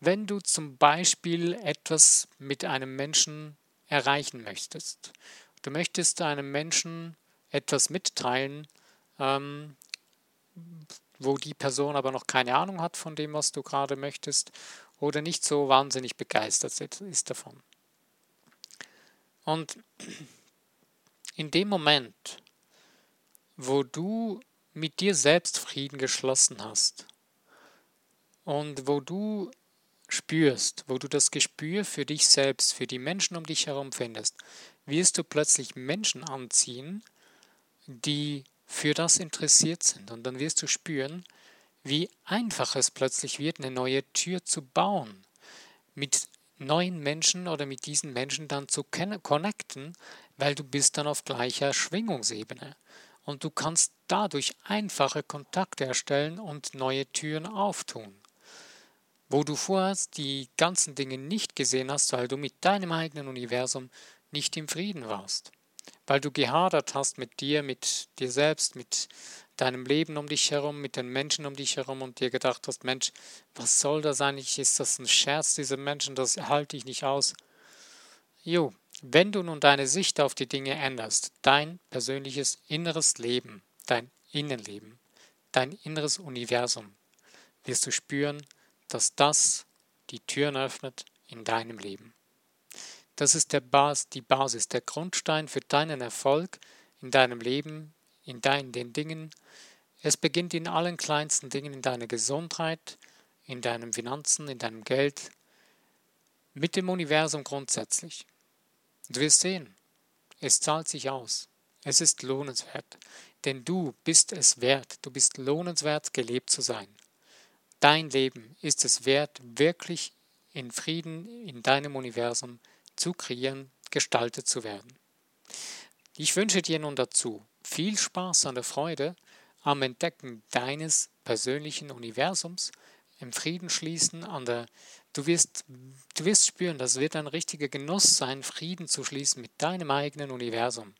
Wenn 0.00 0.26
du 0.26 0.38
zum 0.40 0.76
Beispiel 0.76 1.54
etwas 1.54 2.28
mit 2.38 2.64
einem 2.64 2.94
Menschen 2.94 3.56
erreichen 3.86 4.42
möchtest, 4.42 5.12
du 5.62 5.70
möchtest 5.70 6.22
einem 6.22 6.52
Menschen 6.52 7.16
etwas 7.50 7.90
mitteilen, 7.90 8.68
ähm, 9.18 9.76
wo 11.18 11.36
die 11.36 11.54
Person 11.54 11.96
aber 11.96 12.12
noch 12.12 12.28
keine 12.28 12.54
Ahnung 12.54 12.80
hat 12.80 12.96
von 12.96 13.16
dem, 13.16 13.32
was 13.32 13.50
du 13.50 13.62
gerade 13.62 13.96
möchtest, 13.96 14.52
oder 15.00 15.22
nicht 15.22 15.44
so 15.44 15.68
wahnsinnig 15.68 16.16
begeistert 16.16 16.80
ist 16.80 17.30
davon. 17.30 17.62
Und 19.48 19.78
in 21.34 21.50
dem 21.50 21.68
Moment, 21.68 22.42
wo 23.56 23.82
du 23.82 24.42
mit 24.74 25.00
dir 25.00 25.14
selbst 25.14 25.58
Frieden 25.58 25.96
geschlossen 25.96 26.62
hast 26.62 27.06
und 28.44 28.86
wo 28.86 29.00
du 29.00 29.50
spürst, 30.06 30.84
wo 30.86 30.98
du 30.98 31.08
das 31.08 31.30
Gespür 31.30 31.86
für 31.86 32.04
dich 32.04 32.28
selbst, 32.28 32.74
für 32.74 32.86
die 32.86 32.98
Menschen 32.98 33.38
um 33.38 33.46
dich 33.46 33.68
herum 33.68 33.90
findest, 33.90 34.36
wirst 34.84 35.16
du 35.16 35.24
plötzlich 35.24 35.76
Menschen 35.76 36.24
anziehen, 36.24 37.02
die 37.86 38.44
für 38.66 38.92
das 38.92 39.16
interessiert 39.16 39.82
sind. 39.82 40.10
Und 40.10 40.24
dann 40.24 40.40
wirst 40.40 40.60
du 40.60 40.66
spüren, 40.66 41.24
wie 41.82 42.10
einfach 42.24 42.76
es 42.76 42.90
plötzlich 42.90 43.38
wird, 43.38 43.60
eine 43.60 43.70
neue 43.70 44.04
Tür 44.12 44.44
zu 44.44 44.60
bauen. 44.60 45.24
Mit 45.94 46.27
neuen 46.58 46.98
Menschen 47.00 47.48
oder 47.48 47.66
mit 47.66 47.86
diesen 47.86 48.12
Menschen 48.12 48.48
dann 48.48 48.68
zu 48.68 48.84
connecten, 48.84 49.94
weil 50.36 50.54
du 50.54 50.64
bist 50.64 50.98
dann 50.98 51.06
auf 51.06 51.24
gleicher 51.24 51.72
Schwingungsebene. 51.72 52.76
Und 53.24 53.44
du 53.44 53.50
kannst 53.50 53.92
dadurch 54.06 54.54
einfache 54.64 55.22
Kontakte 55.22 55.84
erstellen 55.84 56.38
und 56.38 56.74
neue 56.74 57.06
Türen 57.06 57.46
auftun. 57.46 58.14
Wo 59.28 59.44
du 59.44 59.56
vorher 59.56 59.96
die 60.16 60.48
ganzen 60.56 60.94
Dinge 60.94 61.18
nicht 61.18 61.54
gesehen 61.54 61.90
hast, 61.90 62.12
weil 62.14 62.28
du 62.28 62.38
mit 62.38 62.54
deinem 62.62 62.92
eigenen 62.92 63.28
Universum 63.28 63.90
nicht 64.30 64.56
im 64.56 64.68
Frieden 64.68 65.06
warst. 65.08 65.52
Weil 66.06 66.20
du 66.20 66.30
gehadert 66.30 66.94
hast 66.94 67.18
mit 67.18 67.40
dir, 67.40 67.62
mit 67.62 68.08
dir 68.18 68.30
selbst, 68.30 68.76
mit 68.76 69.08
deinem 69.60 69.84
Leben 69.84 70.16
um 70.16 70.26
dich 70.26 70.50
herum, 70.50 70.80
mit 70.80 70.96
den 70.96 71.08
Menschen 71.08 71.46
um 71.46 71.54
dich 71.54 71.76
herum 71.76 72.02
und 72.02 72.20
dir 72.20 72.30
gedacht 72.30 72.66
hast, 72.66 72.84
Mensch, 72.84 73.12
was 73.54 73.80
soll 73.80 74.00
das 74.02 74.20
eigentlich? 74.20 74.58
Ist 74.58 74.80
das 74.80 74.98
ein 74.98 75.06
Scherz, 75.06 75.54
diese 75.54 75.76
Menschen? 75.76 76.14
Das 76.14 76.36
halte 76.36 76.76
ich 76.76 76.84
nicht 76.84 77.04
aus. 77.04 77.34
Jo, 78.42 78.72
wenn 79.02 79.32
du 79.32 79.42
nun 79.42 79.60
deine 79.60 79.86
Sicht 79.86 80.20
auf 80.20 80.34
die 80.34 80.48
Dinge 80.48 80.74
änderst, 80.74 81.32
dein 81.42 81.78
persönliches 81.90 82.58
inneres 82.68 83.18
Leben, 83.18 83.62
dein 83.86 84.10
Innenleben, 84.32 84.98
dein 85.52 85.72
inneres 85.72 86.18
Universum, 86.18 86.94
wirst 87.64 87.86
du 87.86 87.92
spüren, 87.92 88.44
dass 88.88 89.14
das 89.14 89.66
die 90.10 90.20
Türen 90.20 90.56
öffnet 90.56 91.04
in 91.26 91.44
deinem 91.44 91.78
Leben. 91.78 92.14
Das 93.16 93.34
ist 93.34 93.56
Bas, 93.70 94.08
die 94.08 94.20
Basis, 94.20 94.68
der 94.68 94.80
Grundstein 94.80 95.48
für 95.48 95.60
deinen 95.60 96.00
Erfolg 96.00 96.58
in 97.00 97.10
deinem 97.10 97.40
Leben, 97.40 97.94
in 98.28 98.40
deinen 98.42 98.72
den 98.72 98.92
Dingen. 98.92 99.30
Es 100.02 100.16
beginnt 100.16 100.54
in 100.54 100.68
allen 100.68 100.96
kleinsten 100.96 101.48
Dingen, 101.48 101.72
in 101.72 101.82
deiner 101.82 102.06
Gesundheit, 102.06 102.98
in 103.46 103.62
deinen 103.62 103.92
Finanzen, 103.92 104.48
in 104.48 104.58
deinem 104.58 104.84
Geld, 104.84 105.30
mit 106.52 106.76
dem 106.76 106.90
Universum 106.90 107.42
grundsätzlich. 107.42 108.26
Du 109.08 109.20
wirst 109.20 109.40
sehen, 109.40 109.74
es 110.40 110.60
zahlt 110.60 110.88
sich 110.88 111.08
aus. 111.08 111.48
Es 111.84 112.00
ist 112.00 112.22
lohnenswert, 112.22 112.98
denn 113.44 113.64
du 113.64 113.94
bist 114.04 114.32
es 114.32 114.60
wert, 114.60 114.98
du 115.02 115.10
bist 115.10 115.38
lohnenswert, 115.38 116.12
gelebt 116.12 116.50
zu 116.50 116.60
sein. 116.60 116.88
Dein 117.80 118.10
Leben 118.10 118.56
ist 118.60 118.84
es 118.84 119.06
wert, 119.06 119.40
wirklich 119.42 120.12
in 120.52 120.70
Frieden 120.70 121.46
in 121.48 121.62
deinem 121.62 121.96
Universum 121.96 122.58
zu 122.96 123.12
kreieren, 123.14 123.70
gestaltet 123.90 124.48
zu 124.48 124.64
werden. 124.64 124.92
Ich 126.16 126.34
wünsche 126.36 126.62
dir 126.62 126.80
nun 126.80 126.96
dazu 126.96 127.46
viel 127.68 127.98
Spaß 127.98 128.48
der 128.54 128.62
Freude 128.62 129.14
am 129.62 129.82
Entdecken 129.82 130.42
deines 130.50 131.10
persönlichen 131.24 131.90
Universums, 131.90 132.72
im 133.20 133.32
Frieden 133.32 133.68
schließen, 133.68 134.24
an 134.24 134.46
der, 134.46 134.66
du, 135.12 135.26
wirst, 135.26 135.64
du 136.14 136.24
wirst 136.24 136.46
spüren, 136.46 136.78
das 136.78 136.96
wird 136.96 137.16
ein 137.16 137.26
richtiger 137.26 137.68
Genuss 137.68 138.16
sein, 138.16 138.42
Frieden 138.42 138.88
zu 138.88 139.04
schließen 139.04 139.42
mit 139.42 139.50
deinem 139.58 139.90
eigenen 139.90 140.30
Universum. 140.30 140.94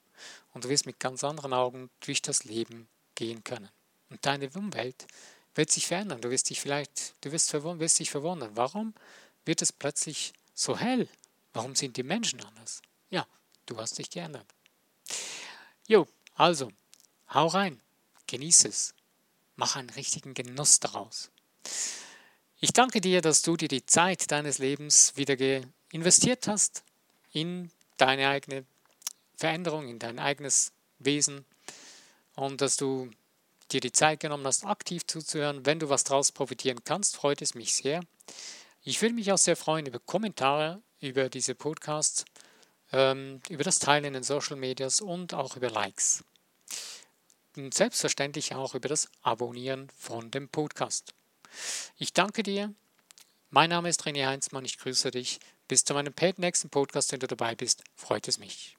Und 0.52 0.64
du 0.64 0.68
wirst 0.68 0.86
mit 0.86 0.98
ganz 0.98 1.22
anderen 1.24 1.52
Augen 1.52 1.90
durch 2.00 2.22
das 2.22 2.44
Leben 2.44 2.88
gehen 3.14 3.44
können. 3.44 3.68
Und 4.10 4.26
deine 4.26 4.50
Umwelt 4.50 5.06
wird 5.54 5.70
sich 5.70 5.86
verändern. 5.86 6.20
Du 6.20 6.30
wirst 6.30 6.50
dich 6.50 6.60
vielleicht, 6.60 7.14
du 7.20 7.30
wirst, 7.30 7.52
wirst 7.52 7.98
dich 7.98 8.10
verwundern. 8.10 8.50
Warum 8.54 8.94
wird 9.44 9.62
es 9.62 9.72
plötzlich 9.72 10.32
so 10.54 10.76
hell? 10.76 11.08
Warum 11.52 11.76
sind 11.76 11.96
die 11.96 12.02
Menschen 12.02 12.44
anders? 12.44 12.82
Ja, 13.10 13.26
du 13.66 13.78
hast 13.78 13.98
dich 13.98 14.10
geändert. 14.10 14.46
Jo, 15.86 16.06
also, 16.38 16.70
hau 17.34 17.48
rein, 17.48 17.80
genieß 18.28 18.64
es, 18.66 18.94
mach 19.56 19.74
einen 19.74 19.90
richtigen 19.90 20.34
Genuss 20.34 20.78
daraus. 20.78 21.32
Ich 22.60 22.72
danke 22.72 23.00
dir, 23.00 23.20
dass 23.20 23.42
du 23.42 23.56
dir 23.56 23.66
die 23.66 23.84
Zeit 23.84 24.30
deines 24.30 24.58
Lebens 24.58 25.16
wieder 25.16 25.36
investiert 25.90 26.46
hast 26.46 26.84
in 27.32 27.72
deine 27.96 28.28
eigene 28.28 28.64
Veränderung, 29.36 29.88
in 29.88 29.98
dein 29.98 30.20
eigenes 30.20 30.70
Wesen 31.00 31.44
und 32.36 32.60
dass 32.60 32.76
du 32.76 33.10
dir 33.72 33.80
die 33.80 33.92
Zeit 33.92 34.20
genommen 34.20 34.46
hast, 34.46 34.64
aktiv 34.64 35.04
zuzuhören. 35.08 35.66
Wenn 35.66 35.80
du 35.80 35.88
was 35.88 36.04
daraus 36.04 36.30
profitieren 36.30 36.84
kannst, 36.84 37.16
freut 37.16 37.42
es 37.42 37.56
mich 37.56 37.74
sehr. 37.74 38.00
Ich 38.84 39.02
würde 39.02 39.16
mich 39.16 39.32
auch 39.32 39.38
sehr 39.38 39.56
freuen 39.56 39.86
über 39.86 39.98
Kommentare 39.98 40.80
über 41.00 41.28
diese 41.28 41.56
Podcasts, 41.56 42.24
ähm, 42.92 43.40
über 43.48 43.64
das 43.64 43.78
Teilen 43.78 44.04
in 44.04 44.12
den 44.14 44.22
Social 44.22 44.56
Medias 44.56 45.00
und 45.00 45.34
auch 45.34 45.56
über 45.56 45.70
Likes. 45.70 46.24
Und 47.56 47.74
selbstverständlich 47.74 48.54
auch 48.54 48.74
über 48.74 48.88
das 48.88 49.08
Abonnieren 49.22 49.90
von 49.98 50.30
dem 50.30 50.48
Podcast. 50.48 51.14
Ich 51.98 52.12
danke 52.12 52.42
dir. 52.42 52.72
Mein 53.50 53.70
Name 53.70 53.88
ist 53.88 54.04
René 54.04 54.26
Heinzmann. 54.26 54.64
Ich 54.64 54.78
grüße 54.78 55.10
dich. 55.10 55.40
Bis 55.66 55.84
zu 55.84 55.94
meinem 55.94 56.14
nächsten 56.36 56.70
Podcast, 56.70 57.12
wenn 57.12 57.20
du 57.20 57.26
dabei 57.26 57.54
bist, 57.54 57.82
freut 57.94 58.28
es 58.28 58.38
mich. 58.38 58.76